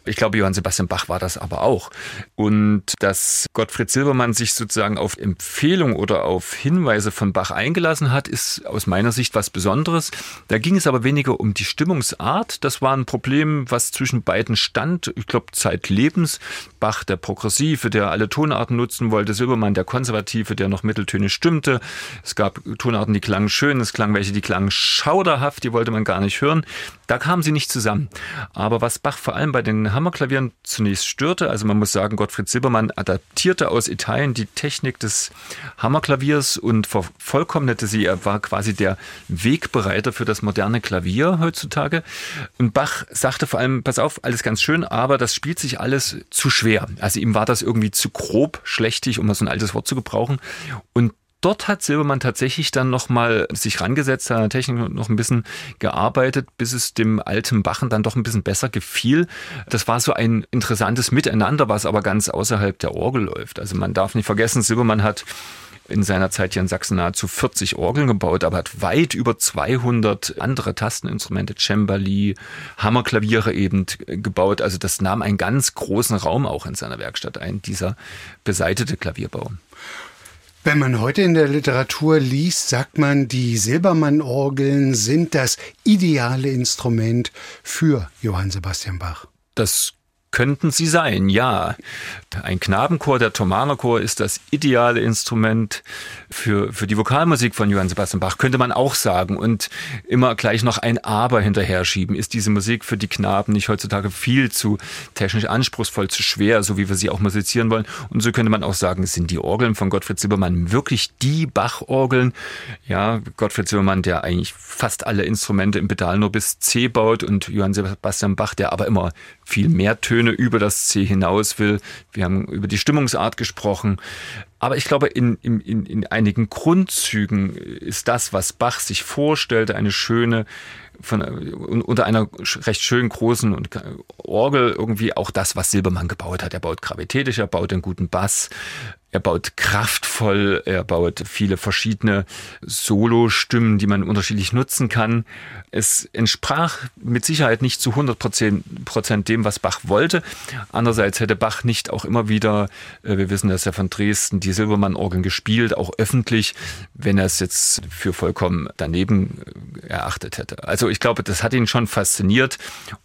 Ich 0.04 0.18
glaube, 0.18 0.38
Johann 0.38 0.54
Sebastian 0.54 0.90
Bach 0.90 1.08
war 1.08 1.20
das 1.20 1.38
aber 1.38 1.62
auch. 1.62 1.90
Und 2.36 2.84
dass 3.00 3.46
Gottfried 3.54 3.90
Silbermann 3.90 4.34
sich 4.34 4.54
sozusagen 4.54 4.98
auf 4.98 5.18
Empfehlung 5.18 5.96
oder 5.96 6.26
auf 6.26 6.54
Hinweise 6.54 7.12
von 7.12 7.32
Bach 7.32 7.52
eingelassen 7.52 8.12
hat, 8.12 8.28
ist 8.28 8.66
aus 8.66 8.88
meiner 8.88 9.14
Sicht 9.14 9.36
was 9.36 9.50
Besonderes. 9.50 10.12
Da 10.50 10.58
ging 10.58 10.76
es 10.76 10.86
aber 10.86 11.06
weniger 11.06 11.40
um 11.40 11.54
die 11.54 11.64
Stimmungsart. 11.64 12.64
Das 12.66 12.82
war 12.82 12.96
ein 12.96 13.06
Problem, 13.06 13.66
was 13.72 13.92
zwischen 13.92 14.24
beiden 14.24 14.58
stand. 14.58 15.14
Ich 15.16 15.28
glaube, 15.28 15.54
zeitlebens. 15.54 16.40
Bach 16.82 17.06
der 17.06 17.16
Progressive, 17.16 17.90
der 17.90 18.12
alle 18.12 18.28
Tonarten 18.28 18.76
nutzen 18.76 19.12
wollte, 19.12 19.34
Silbermann 19.34 19.74
der 19.74 19.86
Konservative, 19.86 20.58
der 20.58 20.68
noch 20.68 20.84
Mitteltöne 20.84 21.30
stimmte. 21.30 21.80
Es 22.24 22.36
gab 22.36 22.60
Tonarten, 22.78 23.14
die 23.14 23.22
klangen 23.22 23.50
schön, 23.50 23.80
es 23.80 23.94
klang 23.94 24.14
welche, 24.14 24.34
die 24.34 24.42
klangen 24.42 24.72
schauderhaft, 24.72 25.64
die 25.64 25.72
wollte 25.72 25.92
man 25.92 26.04
gar 26.04 26.17
gar 26.18 26.24
nicht 26.24 26.42
hören. 26.42 26.66
Da 27.06 27.20
kamen 27.20 27.44
sie 27.44 27.52
nicht 27.52 27.72
zusammen. 27.72 28.10
Aber 28.54 28.82
was 28.82 28.98
Bach 28.98 29.18
vor 29.18 29.36
allem 29.36 29.52
bei 29.52 29.62
den 29.62 29.94
Hammerklavieren 29.94 30.52
zunächst 30.64 31.08
störte, 31.08 31.50
also 31.50 31.66
man 31.66 31.78
muss 31.78 31.92
sagen, 31.92 32.18
Gottfried 32.18 32.50
Silbermann 32.50 32.92
adaptierte 32.96 33.70
aus 33.70 33.88
Italien 33.88 34.34
die 34.34 34.48
Technik 34.48 35.00
des 35.00 35.32
Hammerklaviers 35.78 36.58
und 36.58 36.88
vervollkommnete 36.88 37.86
sie. 37.86 38.06
Er 38.06 38.26
war 38.26 38.40
quasi 38.40 38.74
der 38.74 38.98
Wegbereiter 39.28 40.12
für 40.12 40.26
das 40.26 40.42
moderne 40.42 40.82
Klavier 40.82 41.38
heutzutage. 41.40 42.04
Und 42.58 42.74
Bach 42.74 43.06
sagte 43.12 43.46
vor 43.46 43.60
allem, 43.60 43.84
pass 43.84 44.00
auf, 44.00 44.24
alles 44.24 44.42
ganz 44.42 44.62
schön, 44.62 44.84
aber 44.84 45.20
das 45.20 45.36
spielt 45.36 45.60
sich 45.60 45.80
alles 45.80 46.18
zu 46.32 46.50
schwer. 46.50 46.88
Also 47.00 47.20
ihm 47.20 47.36
war 47.36 47.46
das 47.46 47.62
irgendwie 47.62 47.92
zu 47.92 48.10
grob, 48.10 48.60
schlechtig, 48.64 49.20
um 49.20 49.28
mal 49.28 49.36
so 49.36 49.46
ein 49.46 49.50
altes 49.50 49.76
Wort 49.76 49.88
zu 49.88 49.96
gebrauchen. 49.96 50.40
Und 50.94 51.14
dort 51.48 51.70
hat 51.70 51.82
Silbermann 51.82 52.20
tatsächlich 52.20 52.72
dann 52.72 52.90
nochmal 52.90 53.48
sich 53.54 53.80
rangesetzt, 53.80 54.30
an 54.32 54.42
der 54.42 54.50
Technik 54.50 54.94
noch 54.94 55.08
ein 55.08 55.16
bisschen 55.16 55.46
gearbeitet, 55.80 56.50
bis 56.58 56.74
es 56.74 56.94
dem 56.94 57.22
alten 57.22 57.64
Bachen 57.64 57.90
dann 57.90 58.04
doch 58.04 58.18
ein 58.18 58.24
bisschen 58.24 58.44
besser 58.44 58.68
gefiel. 58.68 59.28
Das 59.70 59.88
war 59.88 60.02
so 60.02 60.12
ein 60.12 60.46
interessantes 60.52 61.14
Miteinander, 61.14 61.70
was 61.70 61.86
aber 61.86 62.02
ganz 62.02 62.28
außerhalb 62.28 62.78
der 62.78 62.96
Orgel 62.96 63.24
läuft. 63.24 63.62
Also 63.62 63.78
man 63.78 63.94
darf 63.94 64.14
nicht 64.14 64.26
vergessen, 64.26 64.62
Silbermann 64.62 65.04
hat 65.04 65.24
in 65.88 66.04
seiner 66.04 66.30
Zeit 66.32 66.52
hier 66.52 66.62
in 66.62 66.68
Sachsen 66.68 66.98
nahezu 66.98 67.30
40 67.30 67.78
Orgeln 67.78 68.08
gebaut, 68.08 68.44
aber 68.44 68.58
hat 68.58 68.82
weit 68.82 69.14
über 69.14 69.38
200 69.38 70.42
andere 70.42 70.76
Tasteninstrumente, 70.76 71.56
Cembali, 71.56 72.36
Hammerklaviere 72.78 73.54
eben 73.54 73.86
gebaut. 74.06 74.62
Also 74.62 74.78
das 74.78 75.00
nahm 75.00 75.22
einen 75.22 75.38
ganz 75.38 75.76
großen 75.76 76.18
Raum 76.18 76.46
auch 76.46 76.66
in 76.66 76.76
seiner 76.76 77.00
Werkstatt 77.00 77.38
ein, 77.38 77.62
dieser 77.62 77.96
beseitete 78.44 78.98
Klavierbau. 78.98 79.52
Wenn 80.68 80.80
man 80.80 81.00
heute 81.00 81.22
in 81.22 81.34
der 81.34 81.48
Literatur 81.48 82.20
liest, 82.20 82.68
sagt 82.68 82.98
man, 82.98 83.30
die 83.30 83.58
Silbermann-Orgeln 83.58 84.96
sind 84.96 85.34
das 85.34 85.56
ideale 85.86 86.50
Instrument 86.50 87.32
für 87.64 88.12
Johann 88.22 88.52
Sebastian 88.52 89.00
Bach. 89.00 89.28
Das 89.56 89.94
könnten 90.38 90.70
sie 90.70 90.86
sein, 90.86 91.30
ja. 91.30 91.76
Ein 92.44 92.60
Knabenchor, 92.60 93.18
der 93.18 93.34
Thomanerchor, 93.34 94.00
ist 94.00 94.20
das 94.20 94.40
ideale 94.52 95.00
Instrument 95.00 95.82
für, 96.30 96.72
für 96.72 96.86
die 96.86 96.96
Vokalmusik 96.96 97.56
von 97.56 97.72
Johann 97.72 97.90
Sebastian 97.90 98.20
Bach, 98.20 98.38
könnte 98.38 98.60
man 98.60 98.72
auch 98.72 98.94
sagen. 98.94 99.36
Und 99.36 99.72
immer 100.08 100.36
gleich 100.36 100.62
noch 100.62 100.78
ein 100.78 101.04
Aber 101.04 101.42
hinterher 101.42 101.86
schieben. 101.86 102.16
Ist 102.16 102.36
diese 102.36 102.52
Musik 102.52 102.86
für 102.86 102.98
die 102.98 103.08
Knaben 103.08 103.52
nicht 103.52 103.68
heutzutage 103.68 104.12
viel 104.12 104.52
zu 104.52 104.78
technisch 105.16 105.46
anspruchsvoll, 105.46 106.08
zu 106.08 106.22
schwer, 106.22 106.62
so 106.62 106.78
wie 106.78 106.88
wir 106.88 106.98
sie 106.98 107.10
auch 107.10 107.20
musizieren 107.20 107.72
wollen? 107.72 107.88
Und 108.10 108.22
so 108.22 108.32
könnte 108.32 108.52
man 108.52 108.62
auch 108.62 108.76
sagen, 108.76 109.08
sind 109.08 109.32
die 109.32 109.40
Orgeln 109.40 109.74
von 109.74 109.90
Gottfried 109.90 110.20
Silbermann 110.20 110.72
wirklich 110.72 111.18
die 111.20 111.48
Bach-Orgeln? 111.48 112.32
Ja, 112.86 113.22
Gottfried 113.38 113.68
Silbermann, 113.68 114.04
der 114.04 114.24
eigentlich 114.24 114.54
fast 114.54 115.08
alle 115.08 115.24
Instrumente 115.24 115.80
im 115.80 115.88
Pedal 115.88 116.20
nur 116.20 116.32
bis 116.32 116.60
C 116.60 116.90
baut 116.90 117.24
und 117.24 117.48
Johann 117.48 117.74
Sebastian 117.74 118.36
Bach, 118.36 118.54
der 118.54 118.72
aber 118.72 118.86
immer 118.86 119.14
viel 119.44 119.70
mehr 119.70 120.00
Töne 120.02 120.27
über 120.32 120.60
das 120.60 120.88
C 120.88 121.06
hinaus 121.06 121.60
will. 121.60 121.80
Wir 122.12 122.24
haben 122.24 122.46
über 122.46 122.68
die 122.68 122.78
Stimmungsart 122.78 123.38
gesprochen. 123.38 123.98
Aber 124.60 124.78
ich 124.78 124.86
glaube, 124.86 125.08
in, 125.08 125.36
in, 125.42 125.62
in 125.62 126.08
einigen 126.08 126.50
Grundzügen 126.50 127.56
ist 127.56 128.08
das, 128.08 128.34
was 128.34 128.54
Bach 128.54 128.80
sich 128.80 129.04
vorstellte, 129.04 129.76
eine 129.76 129.92
schöne, 129.92 130.46
von, 131.00 131.22
unter 131.22 132.06
einer 132.06 132.28
recht 132.66 132.82
schön 132.82 133.10
großen 133.10 133.68
Orgel 134.18 134.72
irgendwie 134.72 135.16
auch 135.16 135.30
das, 135.30 135.56
was 135.56 135.72
Silbermann 135.72 136.08
gebaut 136.08 136.44
hat. 136.44 136.54
Er 136.54 136.60
baut 136.60 136.82
gravitätisch, 136.82 137.38
er 137.38 137.48
baut 137.48 137.72
einen 137.72 137.84
guten 137.84 138.10
Bass, 138.10 138.50
er 139.12 139.22
baut 139.22 139.56
kraftvoll, 139.56 140.62
er 140.66 140.84
baut 140.84 141.24
viele 141.26 141.56
verschiedene 141.56 142.26
Solo-Stimmen, 142.62 143.78
die 143.78 143.88
man 143.88 144.04
unterschiedlich 144.04 144.52
nutzen 144.52 144.90
kann. 144.90 145.26
Es 145.72 146.10
entsprach 146.12 146.80
mit 146.98 147.24
Sicherheit 147.24 147.62
nicht 147.62 147.82
zu 147.82 147.92
100 147.92 148.20
Prozent 148.20 149.30
dem, 149.30 149.46
was 149.46 149.60
Bach 149.60 149.80
wollte. 149.84 150.24
Andererseits 150.74 151.22
hätte 151.22 151.38
Bach 151.38 151.64
nicht 151.64 151.90
auch 151.90 152.04
immer 152.04 152.28
wieder, 152.28 152.70
äh, 153.04 153.18
wir 153.18 153.30
wissen 153.30 153.50
das 153.50 153.64
ja 153.64 153.72
von 153.72 153.90
Dresden, 153.90 154.42
die 154.42 154.52
Silbermann-Orgeln 154.52 155.24
gespielt, 155.24 155.76
auch 155.76 155.92
öffentlich, 155.98 156.54
wenn 156.94 157.18
er 157.18 157.26
es 157.26 157.40
jetzt 157.40 157.82
für 157.90 158.12
vollkommen 158.12 158.68
daneben 158.76 159.42
äh, 159.84 159.88
erachtet 159.88 160.38
hätte. 160.38 160.68
Also 160.68 160.90
ich 160.90 161.00
glaube, 161.00 161.24
das 161.24 161.44
hat 161.44 161.54
ihn 161.54 161.68
schon 161.68 161.88
fasziniert, 161.88 162.58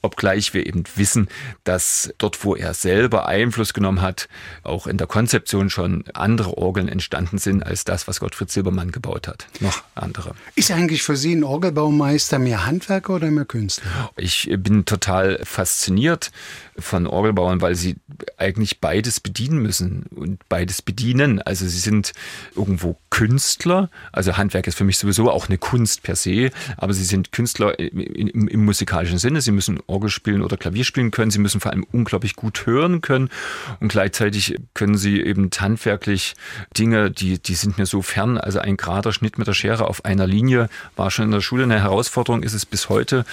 obgleich 0.03 0.53
wir 0.53 0.67
eben 0.67 0.83
wissen, 0.97 1.29
dass 1.63 2.13
dort, 2.19 2.45
wo 2.45 2.57
er 2.57 2.75
selber 2.75 3.27
Einfluss 3.27 3.73
genommen 3.73 4.01
hat, 4.01 4.29
auch 4.65 4.89
in 4.89 4.99
der 4.99 5.07
Konzeption 5.07 5.71
schon 5.71 5.92
schon 5.93 6.05
andere 6.15 6.57
Orgeln 6.59 6.89
entstanden 6.89 7.39
sind 7.39 7.65
als 7.65 7.85
das, 7.85 8.09
was 8.09 8.21
Gottfried 8.21 8.51
Silbermann 8.51 8.91
gebaut 8.91 9.29
hat. 9.29 9.47
Noch 9.61 9.83
andere. 9.95 10.35
Ist 10.55 10.71
eigentlich 10.71 11.03
für 11.03 11.17
Sie 11.17 11.35
ein 11.35 11.45
Orgelbaumeister 11.45 12.39
mehr 12.39 12.67
Handwerker 12.67 13.15
oder 13.15 13.31
mehr 13.31 13.45
Künstler? 13.45 14.11
Ich 14.17 14.51
bin 14.59 14.85
total 14.85 15.41
fasziniert 15.45 16.31
von 16.79 17.07
Orgelbauern, 17.07 17.61
weil 17.61 17.75
sie 17.75 17.97
eigentlich 18.39 18.81
beides 18.81 19.21
bedienen 19.21 19.59
müssen 19.59 20.05
und 20.15 20.41
beides 20.49 20.81
bedienen. 20.81 21.41
Also 21.43 21.67
sie 21.67 21.79
sind 21.79 22.13
irgendwo 22.57 22.97
Künstler, 23.11 23.91
also 24.11 24.37
Handwerk 24.37 24.67
ist 24.67 24.79
für 24.79 24.85
mich 24.85 24.97
sowieso 24.97 25.31
auch 25.31 25.49
eine 25.49 25.59
Kunst 25.59 26.03
per 26.03 26.17
se, 26.17 26.51
aber 26.79 26.95
sie 26.95 27.05
sind 27.05 27.33
Künstler 27.33 27.79
im, 27.79 28.01
im, 28.01 28.49
im 28.49 28.65
musikalischen 28.65 29.19
Sinne. 29.19 29.43
Sie 29.43 29.53
müssen 29.53 29.81
Orgel 29.87 30.09
spielen 30.09 30.43
oder 30.43 30.57
Klavier 30.57 30.85
spielen 30.85 31.11
können, 31.11 31.31
sie 31.31 31.39
müssen 31.39 31.61
vor 31.61 31.73
allem 31.73 31.85
unglaublich 31.93 32.37
gut 32.37 32.65
hören 32.65 33.03
können 33.03 33.29
und 33.81 33.89
gleichzeitig 33.89 34.57
können 34.73 34.97
sie 34.97 35.21
eben 35.21 35.51
handwerklich 35.83 36.35
Dinge, 36.79 37.11
die, 37.11 37.39
die 37.39 37.55
sind 37.55 37.79
mir 37.79 37.87
so 37.87 38.03
fern. 38.03 38.39
Also 38.39 38.61
ein 38.61 38.77
gerader 38.77 39.13
Schnitt 39.13 39.39
mit 39.39 39.49
der 39.49 39.55
Schere 39.55 39.89
auf 39.89 40.05
einer 40.05 40.27
Linie 40.27 40.69
war 40.97 41.11
schon 41.11 41.27
in 41.27 41.31
der 41.33 41.41
Schule 41.41 41.65
eine 41.65 41.81
Herausforderung, 41.81 42.43
ist 42.43 42.55
es 42.55 42.67
bis 42.67 42.89
heute 42.89 43.25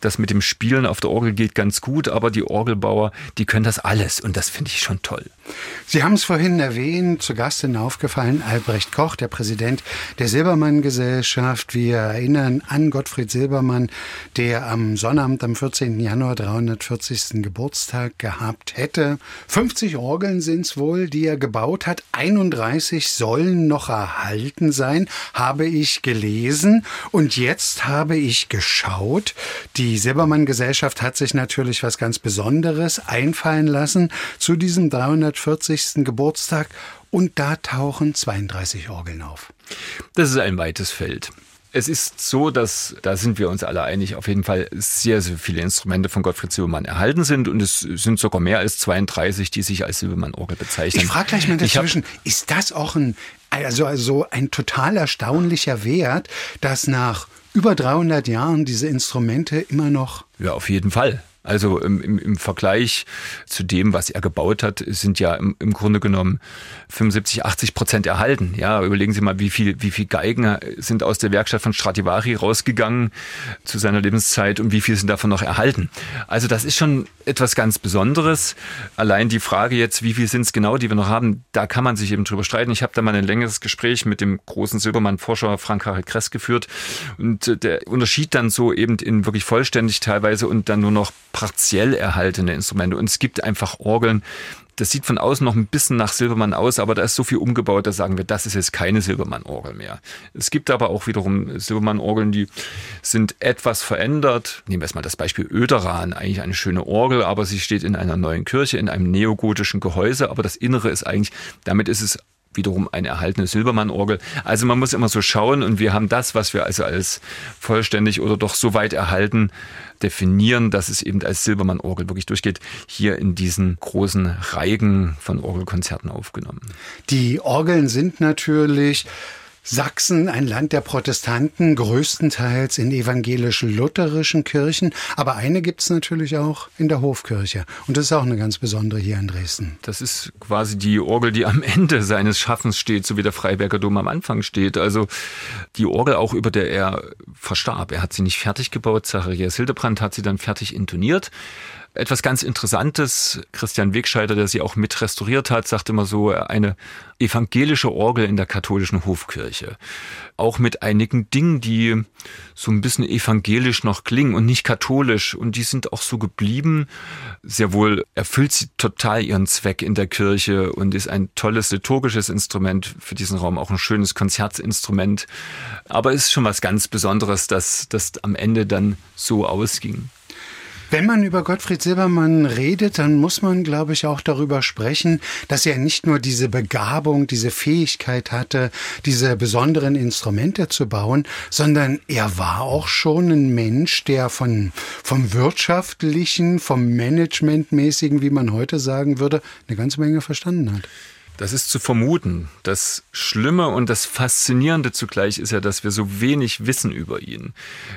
das 0.00 0.18
mit 0.18 0.30
dem 0.30 0.40
Spielen 0.40 0.86
auf 0.86 1.00
der 1.00 1.10
Orgel 1.10 1.32
geht 1.32 1.54
ganz 1.54 1.80
gut, 1.80 2.08
aber 2.08 2.30
die 2.30 2.44
Orgelbauer, 2.44 3.12
die 3.38 3.46
können 3.46 3.64
das 3.64 3.78
alles 3.78 4.20
und 4.20 4.36
das 4.36 4.48
finde 4.48 4.70
ich 4.70 4.80
schon 4.80 5.02
toll. 5.02 5.24
Sie 5.86 6.02
haben 6.02 6.14
es 6.14 6.24
vorhin 6.24 6.60
erwähnt, 6.60 7.22
zu 7.22 7.34
Gast 7.34 7.64
in 7.64 7.76
aufgefallen, 7.76 8.42
Albrecht 8.42 8.92
Koch, 8.92 9.16
der 9.16 9.28
Präsident 9.28 9.82
der 10.18 10.28
Silbermann 10.28 10.82
Gesellschaft. 10.82 11.74
Wir 11.74 11.96
erinnern 11.96 12.62
an 12.68 12.90
Gottfried 12.90 13.30
Silbermann, 13.30 13.90
der 14.36 14.66
am 14.66 14.96
Sonnabend 14.96 15.42
am 15.42 15.56
14. 15.56 15.98
Januar 15.98 16.36
340. 16.36 17.42
Geburtstag 17.42 18.18
gehabt 18.18 18.76
hätte. 18.76 19.18
50 19.48 19.96
Orgeln 19.96 20.40
sind 20.40 20.66
es 20.66 20.76
wohl, 20.76 21.08
die 21.08 21.26
er 21.26 21.36
gebaut 21.36 21.86
hat. 21.86 22.04
31 22.12 23.08
sollen 23.08 23.66
noch 23.66 23.88
erhalten 23.88 24.72
sein, 24.72 25.08
habe 25.34 25.66
ich 25.66 26.02
gelesen. 26.02 26.84
Und 27.10 27.36
jetzt 27.36 27.86
habe 27.86 28.16
ich 28.16 28.48
geschaut. 28.48 29.34
Die 29.76 29.89
die 29.90 29.98
Silbermann 29.98 30.46
Gesellschaft 30.46 31.02
hat 31.02 31.16
sich 31.16 31.34
natürlich 31.34 31.82
was 31.82 31.98
ganz 31.98 32.20
Besonderes 32.20 33.00
einfallen 33.08 33.66
lassen 33.66 34.12
zu 34.38 34.54
diesem 34.54 34.88
340. 34.88 36.04
Geburtstag 36.04 36.68
und 37.10 37.40
da 37.40 37.56
tauchen 37.56 38.14
32 38.14 38.88
Orgeln 38.88 39.20
auf. 39.20 39.52
Das 40.14 40.30
ist 40.30 40.36
ein 40.36 40.56
weites 40.56 40.92
Feld. 40.92 41.30
Es 41.72 41.88
ist 41.88 42.20
so, 42.20 42.50
dass, 42.50 42.94
da 43.02 43.16
sind 43.16 43.40
wir 43.40 43.50
uns 43.50 43.64
alle 43.64 43.82
einig, 43.82 44.14
auf 44.14 44.28
jeden 44.28 44.44
Fall 44.44 44.68
sehr, 44.70 45.22
sehr 45.22 45.38
viele 45.38 45.60
Instrumente 45.60 46.08
von 46.08 46.22
Gottfried 46.22 46.52
Silbermann 46.52 46.84
erhalten 46.84 47.24
sind 47.24 47.48
und 47.48 47.60
es 47.60 47.80
sind 47.80 48.20
sogar 48.20 48.40
mehr 48.40 48.60
als 48.60 48.78
32, 48.78 49.50
die 49.50 49.62
sich 49.62 49.84
als 49.84 49.98
Silbermann-Orgel 49.98 50.56
bezeichnen. 50.56 51.02
Ich 51.02 51.08
frage 51.08 51.30
gleich 51.30 51.48
mal 51.48 51.56
dazwischen, 51.56 52.04
ist 52.22 52.52
das 52.52 52.70
auch 52.70 52.94
ein, 52.94 53.16
also, 53.50 53.86
also 53.86 54.24
ein 54.30 54.52
total 54.52 54.96
erstaunlicher 54.96 55.82
Wert, 55.82 56.28
dass 56.60 56.86
nach 56.86 57.26
über 57.54 57.74
300 57.74 58.28
Jahren 58.28 58.64
diese 58.64 58.86
Instrumente 58.86 59.58
immer 59.60 59.90
noch? 59.90 60.24
Ja, 60.38 60.52
auf 60.52 60.70
jeden 60.70 60.90
Fall. 60.90 61.22
Also 61.42 61.78
im, 61.78 62.18
im, 62.18 62.36
Vergleich 62.36 63.06
zu 63.46 63.62
dem, 63.62 63.94
was 63.94 64.10
er 64.10 64.20
gebaut 64.20 64.62
hat, 64.62 64.84
sind 64.86 65.18
ja 65.20 65.34
im, 65.34 65.56
im 65.58 65.72
Grunde 65.72 65.98
genommen 65.98 66.38
75, 66.90 67.46
80 67.46 67.74
Prozent 67.74 68.06
erhalten. 68.06 68.52
Ja, 68.58 68.82
überlegen 68.82 69.14
Sie 69.14 69.22
mal, 69.22 69.38
wie 69.38 69.48
viel, 69.48 69.80
wie 69.80 69.90
viel 69.90 70.04
Geigen 70.04 70.58
sind 70.76 71.02
aus 71.02 71.16
der 71.16 71.32
Werkstatt 71.32 71.62
von 71.62 71.72
Stradivari 71.72 72.34
rausgegangen 72.34 73.10
zu 73.64 73.78
seiner 73.78 74.02
Lebenszeit 74.02 74.60
und 74.60 74.70
wie 74.70 74.82
viel 74.82 74.96
sind 74.96 75.08
davon 75.08 75.30
noch 75.30 75.40
erhalten. 75.40 75.88
Also 76.28 76.46
das 76.46 76.66
ist 76.66 76.76
schon 76.76 77.06
etwas 77.24 77.54
ganz 77.54 77.78
Besonderes. 77.78 78.54
Allein 78.96 79.30
die 79.30 79.40
Frage 79.40 79.76
jetzt, 79.76 80.02
wie 80.02 80.12
viel 80.12 80.28
sind 80.28 80.42
es 80.42 80.52
genau, 80.52 80.76
die 80.76 80.90
wir 80.90 80.96
noch 80.96 81.08
haben, 81.08 81.44
da 81.52 81.66
kann 81.66 81.84
man 81.84 81.96
sich 81.96 82.12
eben 82.12 82.24
drüber 82.24 82.44
streiten. 82.44 82.70
Ich 82.70 82.82
habe 82.82 82.92
da 82.94 83.00
mal 83.00 83.14
ein 83.14 83.24
längeres 83.24 83.60
Gespräch 83.60 84.04
mit 84.04 84.20
dem 84.20 84.40
großen 84.44 84.78
Silbermann-Forscher 84.78 85.56
Frank-Harald 85.56 86.04
Kress 86.04 86.30
geführt 86.30 86.66
und 87.16 87.48
äh, 87.48 87.56
der 87.56 87.86
Unterschied 87.86 88.34
dann 88.34 88.50
so 88.50 88.74
eben 88.74 88.96
in 88.96 89.24
wirklich 89.24 89.44
vollständig 89.44 90.00
teilweise 90.00 90.46
und 90.46 90.68
dann 90.68 90.80
nur 90.80 90.90
noch 90.90 91.12
partiell 91.32 91.94
erhaltene 91.94 92.54
Instrumente. 92.54 92.96
Und 92.96 93.08
es 93.08 93.18
gibt 93.18 93.42
einfach 93.44 93.80
Orgeln, 93.80 94.22
das 94.80 94.90
sieht 94.90 95.04
von 95.04 95.18
außen 95.18 95.44
noch 95.44 95.54
ein 95.54 95.66
bisschen 95.66 95.96
nach 95.96 96.12
Silbermann 96.12 96.54
aus, 96.54 96.78
aber 96.78 96.94
da 96.94 97.02
ist 97.02 97.14
so 97.14 97.22
viel 97.22 97.36
umgebaut, 97.36 97.86
da 97.86 97.92
sagen 97.92 98.16
wir, 98.16 98.24
das 98.24 98.46
ist 98.46 98.54
jetzt 98.54 98.72
keine 98.72 99.02
Silbermann-Orgel 99.02 99.74
mehr. 99.74 100.00
Es 100.32 100.50
gibt 100.50 100.70
aber 100.70 100.88
auch 100.88 101.06
wiederum 101.06 101.58
Silbermann-Orgeln, 101.58 102.32
die 102.32 102.46
sind 103.02 103.36
etwas 103.40 103.82
verändert. 103.82 104.62
Nehmen 104.66 104.80
wir 104.80 104.84
erstmal 104.84 105.02
das 105.02 105.16
Beispiel 105.16 105.46
Öderan, 105.50 106.14
eigentlich 106.14 106.40
eine 106.40 106.54
schöne 106.54 106.86
Orgel, 106.86 107.22
aber 107.22 107.44
sie 107.44 107.60
steht 107.60 107.84
in 107.84 107.94
einer 107.94 108.16
neuen 108.16 108.46
Kirche, 108.46 108.78
in 108.78 108.88
einem 108.88 109.10
neogotischen 109.10 109.80
Gehäuse, 109.80 110.30
aber 110.30 110.42
das 110.42 110.56
Innere 110.56 110.88
ist 110.88 111.06
eigentlich, 111.06 111.32
damit 111.64 111.88
ist 111.88 112.00
es 112.00 112.18
wiederum 112.52 112.88
eine 112.90 113.08
erhaltene 113.08 113.46
Silbermann-Orgel. 113.46 114.18
Also 114.44 114.66
man 114.66 114.78
muss 114.78 114.92
immer 114.92 115.08
so 115.08 115.22
schauen 115.22 115.62
und 115.62 115.78
wir 115.78 115.92
haben 115.92 116.08
das, 116.08 116.34
was 116.34 116.52
wir 116.52 116.64
also 116.64 116.84
als 116.84 117.20
vollständig 117.58 118.20
oder 118.20 118.36
doch 118.36 118.54
so 118.54 118.74
weit 118.74 118.92
erhalten 118.92 119.50
definieren, 120.02 120.70
dass 120.70 120.88
es 120.88 121.02
eben 121.02 121.22
als 121.22 121.44
Silbermann-Orgel 121.44 122.08
wirklich 122.08 122.26
durchgeht, 122.26 122.58
hier 122.88 123.18
in 123.18 123.34
diesen 123.34 123.76
großen 123.78 124.26
Reigen 124.26 125.16
von 125.20 125.38
Orgelkonzerten 125.38 126.10
aufgenommen. 126.10 126.60
Die 127.10 127.40
Orgeln 127.40 127.88
sind 127.88 128.20
natürlich 128.20 129.06
Sachsen, 129.62 130.28
ein 130.28 130.46
Land 130.46 130.72
der 130.72 130.80
Protestanten, 130.80 131.76
größtenteils 131.76 132.78
in 132.78 132.90
evangelisch-lutherischen 132.90 134.44
Kirchen, 134.44 134.92
aber 135.16 135.36
eine 135.36 135.62
gibt 135.62 135.82
es 135.82 135.90
natürlich 135.90 136.36
auch 136.38 136.68
in 136.78 136.88
der 136.88 137.02
Hofkirche. 137.02 137.66
Und 137.86 137.96
das 137.96 138.06
ist 138.06 138.12
auch 138.12 138.22
eine 138.22 138.36
ganz 138.36 138.58
besondere 138.58 139.00
hier 139.00 139.18
in 139.18 139.28
Dresden. 139.28 139.78
Das 139.82 140.00
ist 140.00 140.32
quasi 140.40 140.78
die 140.78 140.98
Orgel, 140.98 141.32
die 141.32 141.44
am 141.44 141.62
Ende 141.62 142.02
seines 142.02 142.38
Schaffens 142.38 142.78
steht, 142.78 143.06
so 143.06 143.16
wie 143.16 143.22
der 143.22 143.32
Freiberger 143.32 143.78
Dom 143.78 143.96
am 143.96 144.08
Anfang 144.08 144.42
steht. 144.42 144.76
Also 144.76 145.08
die 145.76 145.86
Orgel 145.86 146.14
auch, 146.14 146.32
über 146.32 146.50
der 146.50 146.70
er 146.70 147.02
verstarb. 147.34 147.92
Er 147.92 148.02
hat 148.02 148.12
sie 148.12 148.22
nicht 148.22 148.38
fertig 148.38 148.70
gebaut, 148.70 149.06
Zacharias 149.06 149.56
Hildebrand 149.56 150.00
hat 150.00 150.14
sie 150.14 150.22
dann 150.22 150.38
fertig 150.38 150.74
intoniert. 150.74 151.30
Etwas 151.92 152.22
ganz 152.22 152.44
Interessantes, 152.44 153.40
Christian 153.50 153.94
Wegscheider, 153.94 154.36
der 154.36 154.46
sie 154.46 154.60
auch 154.60 154.76
mit 154.76 155.00
restauriert 155.00 155.50
hat, 155.50 155.66
sagt 155.66 155.88
immer 155.88 156.06
so, 156.06 156.30
eine 156.30 156.76
evangelische 157.18 157.90
Orgel 157.92 158.26
in 158.26 158.36
der 158.36 158.46
katholischen 158.46 159.04
Hofkirche. 159.04 159.76
Auch 160.36 160.60
mit 160.60 160.82
einigen 160.82 161.28
Dingen, 161.30 161.60
die 161.60 162.04
so 162.54 162.70
ein 162.70 162.80
bisschen 162.80 163.04
evangelisch 163.04 163.82
noch 163.82 164.04
klingen 164.04 164.34
und 164.34 164.46
nicht 164.46 164.62
katholisch. 164.62 165.34
Und 165.34 165.56
die 165.56 165.64
sind 165.64 165.92
auch 165.92 166.02
so 166.02 166.16
geblieben. 166.16 166.86
Sehr 167.42 167.72
wohl 167.72 168.06
erfüllt 168.14 168.52
sie 168.52 168.68
total 168.78 169.24
ihren 169.24 169.48
Zweck 169.48 169.82
in 169.82 169.96
der 169.96 170.06
Kirche 170.06 170.72
und 170.72 170.94
ist 170.94 171.08
ein 171.08 171.28
tolles 171.34 171.72
liturgisches 171.72 172.28
Instrument 172.28 172.94
für 173.00 173.16
diesen 173.16 173.36
Raum, 173.36 173.58
auch 173.58 173.70
ein 173.70 173.78
schönes 173.78 174.14
Konzertinstrument. 174.14 175.26
Aber 175.88 176.12
es 176.12 176.26
ist 176.26 176.32
schon 176.32 176.44
was 176.44 176.60
ganz 176.60 176.86
Besonderes, 176.86 177.48
dass 177.48 177.88
das 177.88 178.12
am 178.22 178.36
Ende 178.36 178.64
dann 178.64 178.96
so 179.16 179.44
ausging. 179.44 180.08
Wenn 180.92 181.06
man 181.06 181.22
über 181.22 181.44
Gottfried 181.44 181.80
Silbermann 181.80 182.46
redet, 182.46 182.98
dann 182.98 183.14
muss 183.14 183.42
man, 183.42 183.62
glaube 183.62 183.92
ich, 183.92 184.06
auch 184.06 184.20
darüber 184.20 184.60
sprechen, 184.60 185.20
dass 185.46 185.64
er 185.64 185.78
nicht 185.78 186.04
nur 186.04 186.18
diese 186.18 186.48
Begabung, 186.48 187.28
diese 187.28 187.52
Fähigkeit 187.52 188.32
hatte, 188.32 188.72
diese 189.06 189.36
besonderen 189.36 189.94
Instrumente 189.94 190.68
zu 190.68 190.88
bauen, 190.88 191.28
sondern 191.48 192.00
er 192.08 192.38
war 192.38 192.62
auch 192.62 192.88
schon 192.88 193.30
ein 193.30 193.54
Mensch, 193.54 194.02
der 194.02 194.30
von, 194.30 194.72
vom 195.04 195.32
wirtschaftlichen, 195.32 196.58
vom 196.58 196.96
managementmäßigen, 196.96 198.20
wie 198.20 198.30
man 198.30 198.52
heute 198.52 198.80
sagen 198.80 199.20
würde, 199.20 199.42
eine 199.68 199.76
ganze 199.76 200.00
Menge 200.00 200.20
verstanden 200.20 200.72
hat. 200.72 200.88
Das 201.40 201.54
ist 201.54 201.70
zu 201.70 201.78
vermuten. 201.78 202.50
Das 202.64 203.02
Schlimme 203.12 203.68
und 203.68 203.88
das 203.88 204.04
Faszinierende 204.04 204.92
zugleich 204.92 205.38
ist 205.38 205.52
ja, 205.52 205.60
dass 205.60 205.82
wir 205.82 205.90
so 205.90 206.20
wenig 206.20 206.66
wissen 206.66 206.92
über 206.92 207.22
ihn, 207.22 207.54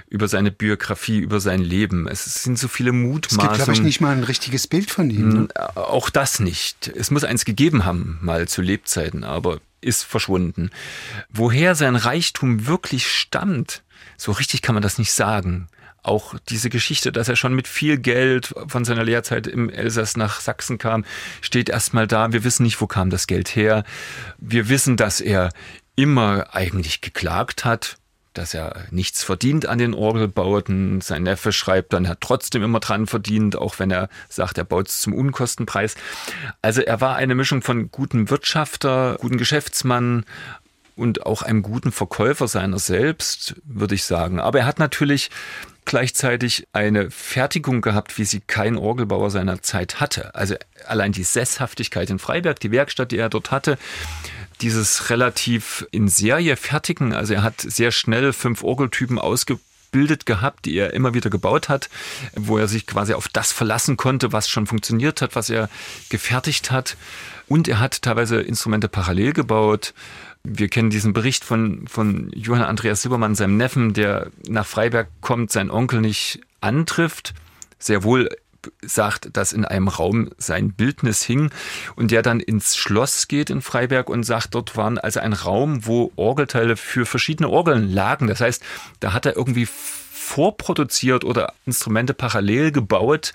über 0.08 0.30
seine 0.30 0.50
Biografie, 0.50 1.20
über 1.20 1.42
sein 1.42 1.60
Leben. 1.60 2.08
Es 2.08 2.24
sind 2.24 2.58
so 2.58 2.70
viele 2.70 2.94
Mutmaßungen. 2.94 3.46
Es 3.46 3.58
gibt, 3.58 3.66
glaube 3.66 3.74
ich, 3.74 3.84
nicht 3.84 4.00
mal 4.00 4.16
ein 4.16 4.24
richtiges 4.24 4.66
Bild 4.68 4.90
von 4.90 5.10
ihm. 5.10 5.30
Ne? 5.30 5.48
Auch 5.76 6.10
das 6.10 6.40
nicht. 6.40 6.88
Es 6.88 7.12
muss 7.12 7.26
eins 7.26 7.44
gegeben 7.44 7.84
haben, 7.84 8.18
mal 8.22 8.48
zu 8.48 8.62
Lebzeiten, 8.62 9.26
aber 9.26 9.60
ist 9.82 10.04
verschwunden. 10.04 10.70
Woher 11.28 11.76
sein 11.76 11.98
Reichtum 11.98 12.66
wirklich 12.66 13.10
stammt, 13.10 13.84
so 14.16 14.32
richtig 14.32 14.62
kann 14.62 14.74
man 14.74 14.84
das 14.84 14.98
nicht 14.98 15.12
sagen 15.12 15.68
auch 16.04 16.36
diese 16.50 16.70
Geschichte, 16.70 17.12
dass 17.12 17.30
er 17.30 17.36
schon 17.36 17.54
mit 17.54 17.68
viel 17.68 17.98
Geld 17.98 18.54
von 18.68 18.86
seiner 18.86 19.04
Lehrzeit 19.04 19.48
im 19.48 19.70
Elsass 19.70 20.18
nach 20.18 20.42
Sachsen 20.42 20.78
kam, 20.78 21.06
steht 21.42 21.70
erstmal 21.70 22.08
da. 22.08 22.32
Wir 22.34 22.44
wissen 22.44 22.64
nicht, 22.64 22.80
wo 22.82 22.88
kam 22.88 23.10
das 23.10 23.28
Geld 23.28 23.56
her. 23.56 23.84
Wir 24.38 24.70
wissen, 24.70 24.98
dass 24.98 25.22
er 25.22 25.50
immer 25.96 26.54
eigentlich 26.54 27.02
geklagt 27.02 27.66
hat, 27.66 27.98
dass 28.34 28.54
er 28.54 28.88
nichts 28.90 29.24
verdient 29.24 29.68
an 29.68 29.78
den 29.78 29.94
Orgelbauten. 29.94 31.02
Sein 31.02 31.24
Neffe 31.24 31.52
schreibt 31.52 31.94
dann, 31.94 32.06
er 32.06 32.12
hat 32.12 32.22
trotzdem 32.22 32.64
immer 32.64 32.80
dran 32.80 33.06
verdient, 33.06 33.56
auch 33.56 33.78
wenn 33.80 33.92
er 33.92 34.10
sagt, 34.28 34.58
er 34.58 34.64
baut 34.64 34.88
es 34.88 35.02
zum 35.02 35.14
Unkostenpreis. 35.14 35.96
Also 36.62 36.82
er 36.82 37.00
war 37.00 37.16
eine 37.16 37.36
Mischung 37.36 37.62
von 37.62 37.92
gutem 37.92 38.30
Wirtschafter, 38.30 39.18
guten 39.20 39.38
Geschäftsmann, 39.38 40.26
und 40.96 41.26
auch 41.26 41.42
einem 41.42 41.64
guten 41.64 41.92
Verkäufer 41.92 42.48
seiner 42.48 42.80
selbst, 42.80 43.56
würde 43.64 43.96
ich 43.96 44.04
sagen. 44.04 44.40
Aber 44.40 44.60
er 44.60 44.66
hat 44.66 44.80
natürlich 44.80 45.32
gleichzeitig 45.86 46.68
eine 46.74 47.12
Fertigung 47.12 47.82
gehabt, 47.82 48.18
wie 48.18 48.26
sie 48.26 48.42
kein 48.42 48.78
Orgelbauer 48.78 49.32
seiner 49.32 49.62
Zeit 49.62 50.00
hatte. 50.00 50.36
Also 50.36 50.56
allein 50.86 51.12
die 51.12 51.24
Sesshaftigkeit 51.24 52.10
in 52.10 52.20
Freiberg, 52.20 52.60
die 52.60 52.72
Werkstatt, 52.72 53.12
die 53.12 53.18
er 53.18 53.30
dort 53.30 53.52
hatte, 53.52 53.78
dieses 54.62 55.10
relativ 55.10 55.86
in 55.92 56.08
Serie 56.08 56.56
fertigen, 56.56 57.14
also 57.14 57.34
er 57.34 57.44
hat 57.44 57.60
sehr 57.60 57.92
schnell 57.92 58.34
fünf 58.34 58.64
Orgeltypen 58.64 59.20
ausgebildet 59.94 60.26
gehabt, 60.26 60.66
die 60.66 60.76
er 60.76 60.94
immer 60.94 61.14
wieder 61.14 61.30
gebaut 61.30 61.70
hat, 61.70 61.90
wo 62.36 62.58
er 62.58 62.68
sich 62.68 62.88
quasi 62.88 63.14
auf 63.14 63.28
das 63.28 63.52
verlassen 63.52 63.96
konnte, 63.96 64.32
was 64.32 64.50
schon 64.50 64.68
funktioniert 64.68 65.22
hat, 65.22 65.36
was 65.36 65.50
er 65.50 65.70
gefertigt 66.10 66.72
hat. 66.72 66.98
Und 67.48 67.68
er 67.68 67.80
hat 67.80 68.02
teilweise 68.02 68.42
Instrumente 68.42 68.88
parallel 68.88 69.34
gebaut. 69.34 69.94
Wir 70.44 70.68
kennen 70.68 70.90
diesen 70.90 71.14
Bericht 71.14 71.44
von, 71.44 71.88
von 71.88 72.32
Johann 72.34 72.64
Andreas 72.64 73.04
Silbermann, 73.04 73.36
seinem 73.36 73.58
Neffen, 73.58 73.94
der 73.94 74.28
nach 74.48 74.66
Freiberg 74.66 75.08
kommt, 75.22 75.52
seinen 75.52 75.72
Onkel 75.72 76.02
nicht 76.02 76.42
antrifft. 76.60 77.34
Sehr 77.78 78.04
wohl 78.04 78.30
sagt, 78.82 79.36
dass 79.36 79.54
in 79.54 79.66
einem 79.66 79.88
Raum 79.88 80.30
sein 80.38 80.74
Bildnis 80.74 81.24
hing 81.24 81.50
und 81.96 82.12
der 82.12 82.22
dann 82.22 82.40
ins 82.40 82.76
Schloss 82.76 83.28
geht 83.28 83.50
in 83.50 83.62
Freiberg 83.62 84.10
und 84.10 84.24
sagt, 84.24 84.56
dort 84.56 84.76
waren 84.78 84.98
also 84.98 85.20
ein 85.20 85.34
Raum, 85.34 85.86
wo 85.86 86.12
Orgelteile 86.16 86.76
für 86.76 87.06
verschiedene 87.06 87.50
Orgeln 87.50 87.92
lagen. 87.92 88.28
Das 88.28 88.42
heißt, 88.42 88.64
da 89.00 89.14
hat 89.14 89.26
er 89.26 89.36
irgendwie 89.36 89.68
vorproduziert 90.24 91.24
oder 91.24 91.54
Instrumente 91.66 92.14
parallel 92.14 92.72
gebaut. 92.72 93.34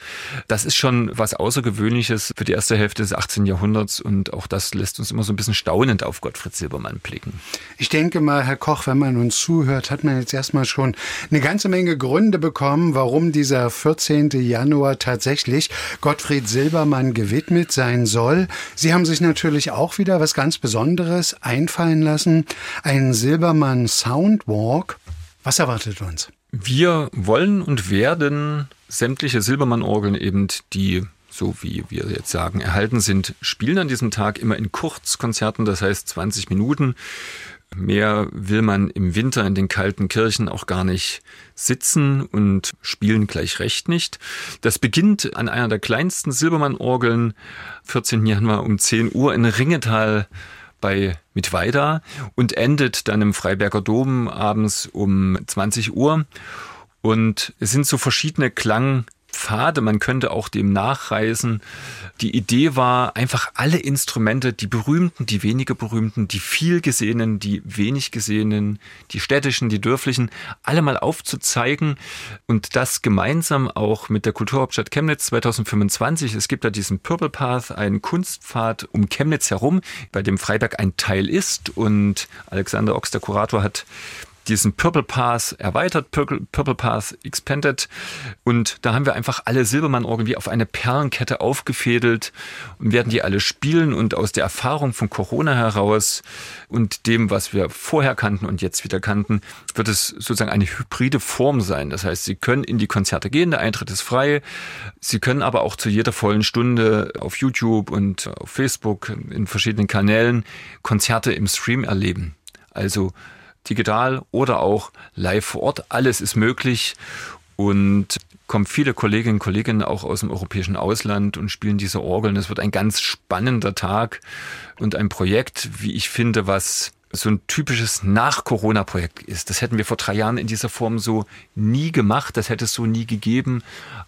Das 0.49 0.65
ist 0.65 0.77
schon 0.77 1.11
was 1.13 1.35
Außergewöhnliches 1.35 2.33
für 2.37 2.45
die 2.45 2.53
erste 2.53 2.77
Hälfte 2.77 3.03
des 3.03 3.13
18. 3.13 3.47
Jahrhunderts 3.47 4.01
und 4.01 4.33
auch 4.33 4.47
das 4.47 4.75
lässt 4.75 4.99
uns 4.99 5.11
immer 5.11 5.23
so 5.23 5.33
ein 5.33 5.37
bisschen 5.37 5.55
staunend 5.55 6.03
auf 6.03 6.21
Gottfried 6.21 6.57
Silbermann 6.57 6.99
blicken. 6.99 7.41
Ich 7.77 7.89
denke 7.89 8.21
mal, 8.21 8.43
Herr 8.45 8.57
Koch, 8.57 8.87
wenn 8.87 8.99
man 8.99 9.17
uns 9.17 9.39
zuhört, 9.39 9.91
hat 9.91 10.03
man 10.03 10.19
jetzt 10.19 10.35
erstmal 10.35 10.65
schon 10.65 10.97
eine 11.31 11.41
ganze 11.41 11.69
Menge 11.69 11.97
Gründe 11.97 12.39
bekommen, 12.39 12.95
warum 12.95 13.31
dieser 13.33 13.71
14. 13.71 14.31
Januar 14.31 14.99
tatsächlich 14.99 15.71
Gottfried 16.01 16.49
Silbermann 16.49 17.15
gewidmet 17.15 17.71
sein 17.71 18.07
soll. 18.07 18.49
Sie 18.75 18.95
haben 18.95 19.05
sich 19.05 19.21
natürlich 19.21 19.71
auch 19.71 19.99
wieder 19.99 20.21
was 20.21 20.35
ganz 20.35 20.59
Besonderes 20.59 21.37
einfallen 21.43 22.03
lassen. 22.03 22.47
Ein 22.83 23.13
Silbermann 23.13 23.87
Soundwalk. 23.87 24.99
Was 25.45 25.59
erwartet 25.59 26.01
uns? 26.01 26.29
Wir 26.51 27.11
wollen 27.13 27.63
und 27.63 27.91
werden 27.91 28.69
sämtliche 28.89 29.43
Silbermann-Orgeln 29.43 30.15
eben, 30.15 30.49
die 30.73 31.07
so 31.31 31.55
wie 31.61 31.85
wir 31.89 32.07
jetzt 32.11 32.31
sagen, 32.31 32.61
erhalten 32.61 33.01
sind, 33.01 33.35
spielen 33.41 33.79
an 33.79 33.89
diesem 33.89 34.11
Tag 34.11 34.39
immer 34.39 34.57
in 34.57 34.73
Kurzkonzerten, 34.73 35.65
das 35.65 35.83
heißt 35.83 36.09
20 36.09 36.51
Minuten. 36.51 36.95
Mehr 37.77 38.29
will 38.33 38.63
man 38.63 38.89
im 38.89 39.15
Winter 39.15 39.47
in 39.47 39.55
den 39.55 39.69
kalten 39.69 40.09
Kirchen 40.09 40.49
auch 40.49 40.67
gar 40.67 40.85
nicht 40.85 41.23
sitzen 41.55 42.23
und 42.23 42.73
spielen 42.81 43.27
gleich 43.27 43.61
recht 43.61 43.89
nicht. 43.89 44.19
Das 44.63 44.79
beginnt 44.79 45.37
an 45.37 45.51
einer 45.51 45.69
der 45.69 45.79
kleinsten 45.79 46.33
Silbermann-Orgeln, 46.33 47.35
14. 47.85 48.25
Januar 48.25 48.65
um 48.65 48.79
10 48.79 49.15
Uhr 49.15 49.35
in 49.35 49.45
Ringetal 49.45 50.29
bei 50.81 51.19
Mittweida 51.35 52.03
und 52.35 52.57
endet 52.57 53.09
dann 53.09 53.23
im 53.23 53.35
Freiberger 53.35 53.81
Dom 53.81 54.29
abends 54.29 54.87
um 54.87 55.39
20 55.47 55.95
Uhr. 55.95 56.25
Und 57.01 57.55
es 57.61 57.71
sind 57.71 57.87
so 57.87 57.99
verschiedene 57.99 58.51
Klang 58.51 59.05
Pfade, 59.31 59.81
man 59.81 59.99
könnte 59.99 60.31
auch 60.31 60.49
dem 60.49 60.73
nachreisen. 60.73 61.63
Die 62.21 62.35
Idee 62.35 62.77
war 62.77 63.17
einfach 63.17 63.51
alle 63.55 63.79
Instrumente, 63.79 64.53
die 64.53 64.67
berühmten, 64.67 65.27
die 65.27 65.43
weniger 65.43 65.75
berühmten, 65.75 66.29
die 66.29 66.41
viel 66.41 66.81
gesehenen, 66.81 67.39
die 67.39 67.63
wenig 67.65 68.11
gesehenen, 68.11 68.79
die 69.11 69.21
städtischen, 69.21 69.69
die 69.69 69.81
dörflichen, 69.81 70.31
alle 70.63 70.83
mal 70.83 70.97
aufzuzeigen 70.97 71.97
und 72.47 72.75
das 72.75 73.03
gemeinsam 73.03 73.71
auch 73.71 74.09
mit 74.09 74.25
der 74.25 74.33
Kulturhauptstadt 74.33 74.91
Chemnitz 74.91 75.27
2025. 75.27 76.35
Es 76.35 76.49
gibt 76.49 76.65
da 76.65 76.71
diesen 76.71 76.99
Purple 76.99 77.31
Path, 77.31 77.71
einen 77.71 78.03
Kunstpfad 78.03 78.89
um 78.93 79.09
Chemnitz 79.09 79.51
herum, 79.51 79.83
bei 80.11 80.23
dem 80.23 80.39
Freiberg 80.39 80.81
ein 80.81 80.97
Teil 80.97 81.29
ist 81.29 81.77
und 81.77 82.29
Alexander 82.47 82.97
Ox, 82.97 83.11
der 83.11 83.21
Kurator, 83.21 83.63
hat 83.63 83.85
diesen 84.49 84.73
Purple 84.73 85.03
Pass 85.03 85.53
erweitert, 85.53 86.11
Purple, 86.11 86.41
Purple 86.53 86.75
Pass 86.75 87.17
expanded. 87.23 87.89
Und 88.45 88.79
da 88.83 88.95
haben 88.95 89.07
wir 89.07 89.15
einfach 89.15 89.43
alle 89.45 89.65
Silbermann-Orgeln 89.65 90.27
wie 90.27 90.37
auf 90.37 90.49
eine 90.49 90.67
Perlenkette 90.67 91.41
aufgefädelt 91.41 92.33
und 92.79 92.93
werden 92.93 93.11
die 93.11 93.23
alle 93.23 93.41
spielen. 93.41 93.95
Und 93.95 94.15
aus 94.15 94.33
der 94.33 94.45
Erfahrung 94.45 94.93
von 94.93 95.11
Corona 95.11 95.55
heraus 95.55 96.23
und 96.69 97.07
dem, 97.07 97.31
was 97.31 97.53
wir 97.53 97.71
vorher 97.71 98.15
kannten 98.15 98.47
und 98.47 98.63
jetzt 98.63 98.85
wieder 98.85 99.01
kannten, 99.01 99.41
wird 99.75 99.89
es 99.89 100.09
sozusagen 100.09 100.51
eine 100.51 100.65
hybride 100.65 101.21
Form 101.21 101.61
sein. 101.61 101.91
Das 101.91 102.05
heißt, 102.05 102.25
Sie 102.25 102.35
können 102.35 102.65
in 102.65 102.79
die 102.79 102.87
Konzerte 102.87 103.31
gehen, 103.31 103.51
der 103.51 103.61
Eintritt 103.61 103.91
ist 103.91 104.03
frei. 104.03 104.43
Sie 105.01 105.21
können 105.21 105.43
aber 105.43 105.63
auch 105.63 105.77
zu 105.77 105.89
jeder 105.89 106.13
vollen 106.13 106.43
Stunde 106.43 107.13
auf 107.21 107.37
YouTube 107.37 107.91
und 107.91 108.29
auf 108.41 108.51
Facebook 108.51 109.13
in 109.31 109.47
verschiedenen 109.47 109.87
Kanälen 109.87 110.45
Konzerte 110.83 111.33
im 111.33 111.47
Stream 111.47 111.85
erleben. 111.85 112.35
Also 112.71 113.13
digital 113.69 114.23
oder 114.31 114.61
auch 114.61 114.93
live 115.15 115.45
vor 115.45 115.63
Ort. 115.63 115.91
Alles 115.91 116.21
ist 116.21 116.37
möglich 116.37 116.95
und 117.57 118.19
kommen 118.47 118.67
viele 118.67 118.95
Kolleginnen 118.95 119.35
und 119.35 119.41
Kollegen 119.41 119.83
auch 119.83 120.05
aus 120.05 120.21
dem 120.21 120.31
europäischen 120.31 120.77
Ausland 120.77 121.37
und 121.37 121.51
spielen 121.51 121.79
diese 121.79 122.03
Orgeln. 122.03 122.37
Es 122.37 122.49
wird 122.49 122.61
ein 122.61 122.71
ganz 122.71 123.01
spannender 123.01 123.75
Tag 123.75 124.21
und 124.79 124.95
ein 124.95 125.09
Projekt, 125.09 125.83
wie 125.83 125.93
ich 125.93 126.09
finde, 126.09 126.47
was 126.47 126.93
so 127.11 127.31
ein 127.31 127.41
typisches 127.47 128.03
Nach-Corona-Projekt 128.03 129.23
ist. 129.23 129.49
Das 129.51 129.61
hätten 129.61 129.79
wir 129.79 129.85
vor 129.85 129.97
drei 129.97 130.15
Jahren 130.15 130.37
in 130.39 130.47
dieser 130.47 130.69
Form 130.69 130.99
so 130.99 131.25
nie 131.55 131.91
gemacht, 131.91 132.37
das 132.37 132.49
hätte 132.49 132.67
es 132.67 132.75
so 132.75 132.87
nie 132.87 133.07
gegeben. 133.07 133.63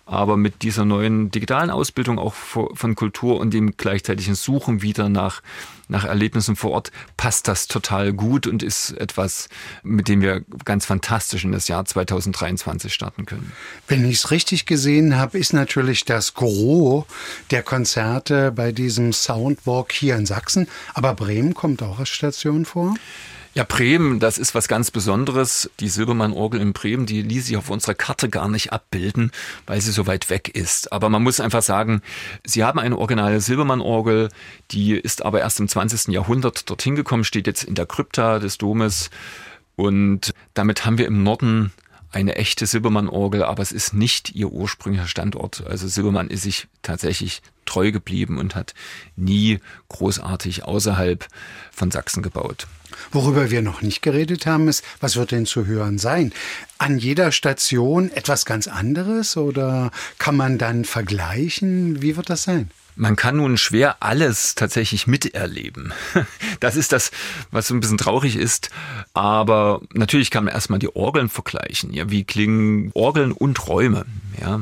Aber 0.05 0.37
mit 0.37 0.63
dieser 0.63 0.85
neuen 0.85 1.31
digitalen 1.31 1.71
Ausbildung 1.71 2.19
auch 2.19 2.35
von 2.35 2.95
Kultur 2.95 3.41
und 3.41 3.55
dem 3.55 3.77
gleichzeitigen 3.77 4.35
Suchen 4.35 4.83
wieder 4.83 5.09
nach, 5.09 5.43
nach 5.91 6.05
Erlebnissen 6.05 6.57
vor 6.57 6.71
Ort 6.71 6.93
passt 7.17 7.49
das 7.49 7.67
total 7.67 8.13
gut 8.13 8.47
und 8.47 8.63
ist 8.63 8.93
etwas, 8.93 9.49
mit 9.83 10.09
dem 10.09 10.21
wir 10.23 10.43
ganz 10.65 10.87
fantastisch 10.87 11.45
in 11.45 11.53
das 11.53 11.69
Jahr 11.69 11.85
2023 11.85 12.93
starten 12.93 13.27
können. 13.27 13.53
Wenn 13.89 14.09
ich 14.09 14.19
es 14.19 14.31
richtig 14.31 14.67
gesehen 14.67 15.17
habe, 15.17 15.39
ist 15.39 15.53
natürlich 15.53 16.05
das 16.05 16.35
Gros 16.35 17.05
der 17.51 17.63
Konzerte 17.63 18.53
bei 18.53 18.73
diesem 18.73 19.13
Soundwalk 19.13 19.93
hier 19.93 20.17
in 20.17 20.27
Sachsen. 20.27 20.69
Aber 20.95 21.15
Bremen 21.15 21.55
kommt 21.55 21.83
auch 21.83 21.99
als 21.99 22.09
Station 22.09 22.65
vor? 22.65 22.95
Ja, 23.53 23.65
Bremen, 23.65 24.21
das 24.21 24.39
ist 24.39 24.55
was 24.55 24.69
ganz 24.69 24.93
Besonderes. 24.93 25.69
Die 25.81 25.89
Silbermann-Orgel 25.89 26.61
in 26.61 26.73
Bremen, 26.73 27.05
die 27.05 27.21
ließ 27.21 27.47
sich 27.47 27.57
auf 27.57 27.69
unserer 27.69 27.95
Karte 27.95 28.29
gar 28.29 28.49
nicht 28.49 28.73
abbilden, 28.73 29.33
weil 29.67 29.81
sie 29.81 29.91
so 29.91 30.07
weit 30.07 30.31
weg 30.31 30.49
ist. 30.49 30.93
Aber 30.93 31.09
man 31.09 31.25
muss 31.25 31.41
einfach 31.41 31.63
sagen, 31.63 32.01
sie 32.45 32.63
haben 32.63 32.79
eine 32.79 32.97
originale 32.97 33.41
Silbermann-Orgel, 33.41 34.29
die 34.71 34.93
ist 34.93 35.25
aber 35.25 35.41
erst 35.41 35.59
im 35.59 35.67
20. 35.67 36.15
Jahrhundert 36.15 36.71
dorthin 36.71 36.95
gekommen, 36.95 37.25
steht 37.25 37.49
jetzt 37.49 37.65
in 37.65 37.75
der 37.75 37.87
Krypta 37.87 38.39
des 38.39 38.57
Domes. 38.57 39.11
Und 39.75 40.33
damit 40.55 40.85
haben 40.87 40.99
wir 40.99 41.07
im 41.07 41.25
Norden 41.25 41.73
eine 42.13 42.37
echte 42.37 42.67
Silbermann-Orgel, 42.67 43.45
aber 43.45 43.63
es 43.63 43.73
ist 43.73 43.95
nicht 43.95 44.35
ihr 44.35 44.51
ursprünglicher 44.51 45.07
Standort. 45.07 45.65
Also 45.67 45.87
Silbermann 45.87 46.29
ist 46.29 46.43
sich 46.43 46.67
tatsächlich 46.83 47.43
treu 47.67 47.93
geblieben 47.93 48.39
und 48.39 48.57
hat 48.57 48.75
nie 49.17 49.61
großartig 49.89 50.65
außerhalb 50.65 51.27
von 51.71 51.91
Sachsen 51.91 52.23
gebaut. 52.23 52.67
Worüber 53.13 53.51
wir 53.51 53.63
noch 53.63 53.83
nicht 53.83 54.03
geredet 54.03 54.47
haben, 54.47 54.67
ist, 54.67 54.85
was 55.01 55.15
wird 55.15 55.31
denn 55.31 55.47
zu 55.47 55.67
hören 55.67 55.99
sein? 55.99 56.33
An 56.79 56.99
jeder 56.99 57.31
Station 57.31 58.11
etwas 58.11 58.45
ganz 58.45 58.67
anderes 58.67 59.37
oder 59.37 59.93
kann 60.19 60.37
man 60.37 60.59
dann 60.59 60.85
vergleichen? 60.85 62.03
Wie 62.03 62.17
wird 62.17 62.29
das 62.29 62.43
sein? 62.43 62.71
Man 62.97 63.17
kann 63.17 63.37
nun 63.37 63.57
schwer 63.57 63.97
alles 64.01 64.55
tatsächlich 64.55 65.07
miterleben. 65.07 65.93
Das 66.61 66.77
ist 66.77 66.93
das, 66.93 67.11
was 67.51 67.69
so 67.69 67.75
ein 67.75 67.81
bisschen 67.81 67.97
traurig 67.97 68.37
ist. 68.37 68.69
Aber 69.15 69.81
natürlich 69.95 70.31
kann 70.31 70.45
man 70.45 70.53
erstmal 70.53 70.79
die 70.79 70.95
Orgeln 70.95 71.31
vergleichen. 71.31 71.93
Ja, 71.93 72.11
wie 72.11 72.25
klingen 72.25 72.91
Orgeln 72.93 73.33
und 73.33 73.67
Räume? 73.67 74.05
Ja. 74.39 74.61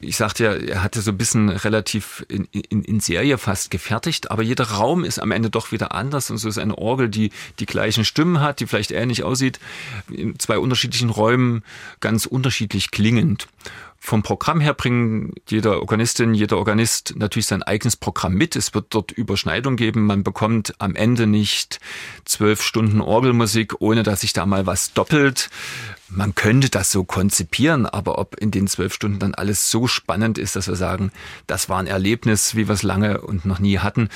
Ich 0.00 0.16
sagte 0.16 0.44
ja, 0.44 0.54
er 0.54 0.82
hatte 0.82 1.00
so 1.00 1.10
ein 1.10 1.18
bisschen 1.18 1.48
relativ 1.48 2.24
in, 2.28 2.46
in, 2.52 2.82
in 2.82 3.00
Serie 3.00 3.38
fast 3.38 3.70
gefertigt, 3.70 4.30
aber 4.30 4.42
jeder 4.42 4.64
Raum 4.64 5.04
ist 5.04 5.18
am 5.18 5.30
Ende 5.30 5.50
doch 5.50 5.72
wieder 5.72 5.92
anders 5.92 6.30
und 6.30 6.38
so 6.38 6.48
ist 6.48 6.58
eine 6.58 6.76
Orgel, 6.76 7.08
die 7.08 7.30
die 7.58 7.66
gleichen 7.66 8.04
Stimmen 8.04 8.40
hat, 8.40 8.60
die 8.60 8.66
vielleicht 8.66 8.90
ähnlich 8.90 9.22
aussieht, 9.22 9.58
in 10.10 10.38
zwei 10.38 10.58
unterschiedlichen 10.58 11.10
Räumen 11.10 11.62
ganz 12.00 12.26
unterschiedlich 12.26 12.90
klingend. 12.90 13.48
Vom 14.06 14.22
Programm 14.22 14.60
her 14.60 14.74
bringen 14.74 15.32
jeder 15.48 15.80
Organistin, 15.80 16.34
jeder 16.34 16.58
Organist 16.58 17.14
natürlich 17.16 17.46
sein 17.46 17.62
eigenes 17.62 17.96
Programm 17.96 18.34
mit. 18.34 18.54
Es 18.54 18.74
wird 18.74 18.88
dort 18.90 19.12
Überschneidung 19.12 19.76
geben. 19.76 20.04
Man 20.04 20.22
bekommt 20.22 20.74
am 20.78 20.94
Ende 20.94 21.26
nicht 21.26 21.80
zwölf 22.26 22.60
Stunden 22.60 23.00
Orgelmusik, 23.00 23.80
ohne 23.80 24.02
dass 24.02 24.20
sich 24.20 24.34
da 24.34 24.44
mal 24.44 24.66
was 24.66 24.92
doppelt. 24.92 25.48
Man 26.10 26.34
könnte 26.34 26.68
das 26.68 26.92
so 26.92 27.04
konzipieren, 27.04 27.86
aber 27.86 28.18
ob 28.18 28.36
in 28.38 28.50
den 28.50 28.66
zwölf 28.66 28.92
Stunden 28.92 29.20
dann 29.20 29.34
alles 29.34 29.70
so 29.70 29.86
spannend 29.86 30.36
ist, 30.36 30.54
dass 30.54 30.68
wir 30.68 30.76
sagen, 30.76 31.10
das 31.46 31.70
war 31.70 31.78
ein 31.78 31.86
Erlebnis, 31.86 32.54
wie 32.54 32.68
wir 32.68 32.74
es 32.74 32.82
lange 32.82 33.22
und 33.22 33.46
noch 33.46 33.58
nie 33.58 33.78
hatten, 33.78 34.10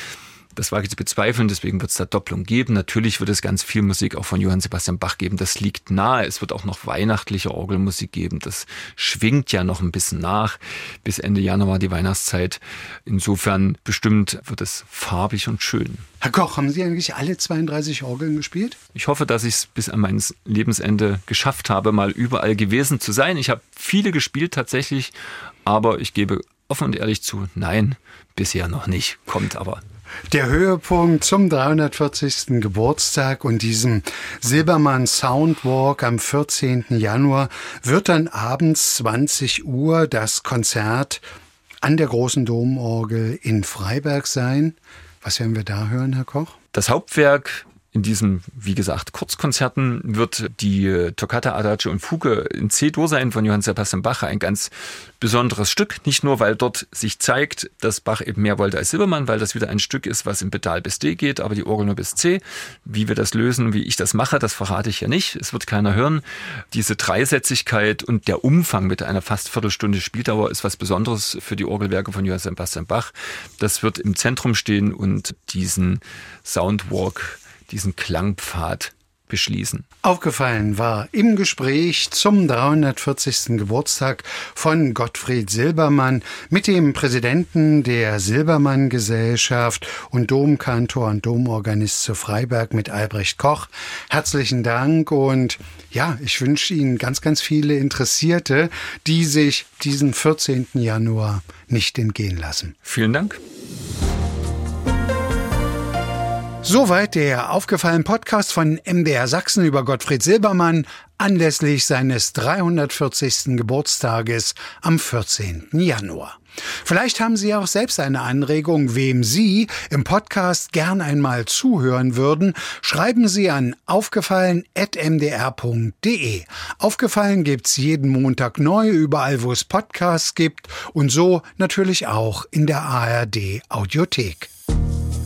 das 0.59 0.73
wage 0.73 0.85
ich 0.85 0.90
zu 0.90 0.97
bezweifeln, 0.97 1.47
deswegen 1.47 1.81
wird 1.81 1.92
es 1.92 1.97
da 1.97 2.05
Doppelung 2.05 2.42
geben. 2.42 2.75
Natürlich 2.75 3.21
wird 3.21 3.31
es 3.31 3.42
ganz 3.42 3.62
viel 3.62 3.83
Musik 3.83 4.16
auch 4.16 4.25
von 4.25 4.40
Johann 4.40 4.61
Sebastian 4.61 4.99
Bach 4.99 5.16
geben. 5.16 5.37
Das 5.37 5.61
liegt 5.61 5.90
nahe. 5.90 6.27
Es 6.27 6.40
wird 6.40 6.53
auch 6.53 6.64
noch 6.64 6.85
weihnachtliche 6.85 7.53
Orgelmusik 7.53 8.11
geben. 8.11 8.40
Das 8.40 8.66
schwingt 8.97 9.53
ja 9.53 9.62
noch 9.62 9.81
ein 9.81 9.92
bisschen 9.92 10.18
nach. 10.18 10.59
Bis 11.05 11.21
Ende 11.21 11.40
Januar 11.40 11.79
die 11.79 11.92
Weihnachtszeit. 11.92 12.59
Insofern 13.05 13.79
bestimmt 13.85 14.40
wird 14.44 14.61
es 14.61 14.85
farbig 14.90 15.47
und 15.47 15.62
schön. 15.62 15.99
Herr 16.18 16.33
Koch, 16.33 16.57
haben 16.57 16.71
Sie 16.71 16.83
eigentlich 16.83 17.14
alle 17.14 17.37
32 17.37 18.03
Orgeln 18.03 18.37
gespielt? 18.37 18.77
Ich 18.94 19.07
hoffe, 19.07 19.27
dass 19.27 19.44
ich 19.44 19.55
es 19.55 19.66
bis 19.66 19.88
an 19.88 20.01
mein 20.01 20.21
Lebensende 20.44 21.21
geschafft 21.27 21.71
habe, 21.71 21.92
mal 21.92 22.11
überall 22.11 22.57
gewesen 22.57 22.99
zu 22.99 23.12
sein. 23.12 23.37
Ich 23.37 23.51
habe 23.51 23.61
viele 23.77 24.11
gespielt 24.11 24.55
tatsächlich, 24.55 25.12
aber 25.64 26.01
ich 26.01 26.14
gebe 26.14 26.40
offen 26.66 26.85
und 26.85 26.97
ehrlich 26.97 27.23
zu, 27.23 27.47
nein, 27.55 27.94
bisher 28.35 28.66
noch 28.66 28.88
nicht. 28.88 29.18
Kommt 29.27 29.55
aber. 29.55 29.81
Der 30.33 30.47
Höhepunkt 30.47 31.25
zum 31.25 31.49
340. 31.49 32.61
Geburtstag 32.61 33.44
und 33.44 33.62
diesem 33.62 34.03
Silbermann 34.40 35.07
Soundwalk 35.07 36.03
am 36.03 36.18
14. 36.18 36.85
Januar 36.90 37.49
wird 37.83 38.09
dann 38.09 38.29
abends 38.29 38.97
20 38.97 39.64
Uhr 39.64 40.07
das 40.07 40.42
Konzert 40.42 41.21
an 41.81 41.97
der 41.97 42.09
großen 42.09 42.44
Domorgel 42.44 43.38
in 43.42 43.64
Freiberg 43.64 44.27
sein. 44.27 44.75
Was 45.23 45.40
werden 45.40 45.55
wir 45.55 45.64
da 45.64 45.88
hören, 45.88 46.12
Herr 46.14 46.25
Koch? 46.25 46.57
Das 46.73 46.88
Hauptwerk 46.88 47.66
in 47.92 48.03
diesen, 48.03 48.42
wie 48.55 48.74
gesagt, 48.74 49.12
Kurzkonzerten 49.12 50.03
wird 50.05 50.51
die 50.61 51.11
Toccata 51.16 51.55
Adagio 51.55 51.90
und 51.90 52.01
Fuge 52.01 52.46
in 52.53 52.68
C-Dur 52.68 53.09
sein 53.09 53.33
von 53.33 53.46
Johann 53.46 53.62
Sebastian 53.62 54.03
Bach, 54.03 54.22
ein 54.22 54.38
ganz 54.38 54.70
besonderes 55.20 55.70
Stück. 55.70 56.05
Nicht 56.05 56.22
nur, 56.22 56.38
weil 56.38 56.55
dort 56.55 56.87
sich 56.92 57.18
zeigt, 57.18 57.70
dass 57.81 58.03
Bach 58.03 58.20
eben 58.20 58.42
mehr 58.42 58.59
wollte 58.59 58.77
als 58.77 58.90
Silbermann, 58.90 59.27
weil 59.27 59.38
das 59.38 59.55
wieder 59.55 59.70
ein 59.70 59.79
Stück 59.79 60.05
ist, 60.05 60.27
was 60.27 60.42
im 60.42 60.51
Pedal 60.51 60.83
bis 60.83 60.98
D 60.98 61.14
geht, 61.14 61.40
aber 61.40 61.55
die 61.55 61.64
Orgel 61.64 61.87
nur 61.87 61.94
bis 61.94 62.14
C. 62.14 62.42
Wie 62.85 63.09
wir 63.09 63.14
das 63.14 63.33
lösen, 63.33 63.72
wie 63.72 63.83
ich 63.83 63.96
das 63.96 64.12
mache, 64.12 64.38
das 64.38 64.53
verrate 64.53 64.90
ich 64.90 65.01
ja 65.01 65.09
nicht. 65.09 65.37
Es 65.37 65.55
wird 65.55 65.66
keiner 65.66 65.94
hören. 65.94 66.20
Diese 66.74 66.94
Dreisätzigkeit 66.94 68.03
und 68.03 68.29
der 68.29 68.44
Umfang 68.44 68.87
mit 68.87 69.03
einer 69.03 69.22
fast 69.22 69.48
Viertelstunde 69.48 70.03
Spieldauer 70.03 70.51
ist 70.51 70.62
was 70.62 70.77
Besonderes 70.77 71.38
für 71.40 71.57
die 71.57 71.64
Orgelwerke 71.64 72.12
von 72.12 72.27
Johann 72.27 72.38
Sebastian 72.38 72.85
Bach. 72.85 73.12
Das 73.59 73.83
wird 73.83 73.98
im 73.98 74.14
Zentrum 74.14 74.55
stehen 74.55 74.92
und 74.92 75.35
diesen 75.48 76.01
Soundwalk 76.44 77.38
diesen 77.71 77.97
Klangpfad 77.97 78.93
beschließen. 79.29 79.85
Aufgefallen 80.03 80.79
war 80.79 81.09
im 81.13 81.37
Gespräch 81.37 82.11
zum 82.11 82.49
340. 82.49 83.59
Geburtstag 83.59 84.25
von 84.55 84.95
Gottfried 84.95 85.51
Silbermann 85.51 86.23
mit 86.51 86.67
dem 86.67 86.93
Präsidenten 86.93 87.83
der 87.83 88.21
Silbermann 88.21 88.89
Gesellschaft 88.89 89.87
und 90.11 90.31
Domkantor 90.31 91.09
und 91.09 91.27
Domorganist 91.27 92.03
zu 92.03 92.15
Freiberg 92.15 92.75
mit 92.75 92.91
Albrecht 92.91 93.39
Koch. 93.39 93.69
Herzlichen 94.09 94.63
Dank 94.63 95.13
und 95.13 95.59
ja, 95.91 96.19
ich 96.23 96.41
wünsche 96.41 96.75
Ihnen 96.75 96.99
ganz, 96.99 97.21
ganz 97.21 97.41
viele 97.41 97.77
Interessierte, 97.77 98.71
die 99.07 99.25
sich 99.25 99.67
diesen 99.83 100.15
14. 100.15 100.69
Januar 100.75 101.43
nicht 101.67 101.99
entgehen 101.99 102.37
lassen. 102.37 102.77
Vielen 102.83 103.13
Dank. 103.13 103.39
Soweit 106.69 107.15
der 107.15 107.51
aufgefallene 107.51 108.05
Podcast 108.05 108.53
von 108.53 108.79
MDR 108.85 109.27
Sachsen 109.27 109.65
über 109.65 109.87
Gottfried 109.87 110.23
Silbermann 110.23 110.87
anlässlich 111.17 111.87
seines 111.87 112.35
340. 112.35 113.57
Geburtstages 113.57 114.55
am 114.83 114.99
14. 114.99 115.71
Januar. 115.73 116.39
Vielleicht 116.85 117.21
haben 117.21 117.39
Sie 117.39 117.55
auch 117.55 117.67
selbst 117.67 117.99
eine 118.01 118.21
Anregung, 118.21 118.95
wem 118.95 119.25
Sie 119.25 119.67
im 119.89 120.05
Podcast 120.05 120.73
gern 120.73 121.01
einmal 121.01 121.47
zuhören 121.47 122.17
würden. 122.17 122.53
Schreiben 122.83 123.29
Sie 123.29 123.49
an 123.49 123.75
aufgefallen.mdr.de. 123.87 126.43
Aufgefallen 126.79 127.45
gibt's 127.45 127.79
jeden 127.79 128.11
Montag 128.11 128.59
neu, 128.59 128.91
überall 128.91 129.41
wo 129.41 129.53
es 129.53 129.65
Podcasts 129.65 130.35
gibt 130.35 130.69
und 130.93 131.09
so 131.09 131.41
natürlich 131.57 132.09
auch 132.09 132.45
in 132.51 132.67
der 132.67 132.83
ARD 132.83 133.63
Audiothek. 133.71 134.51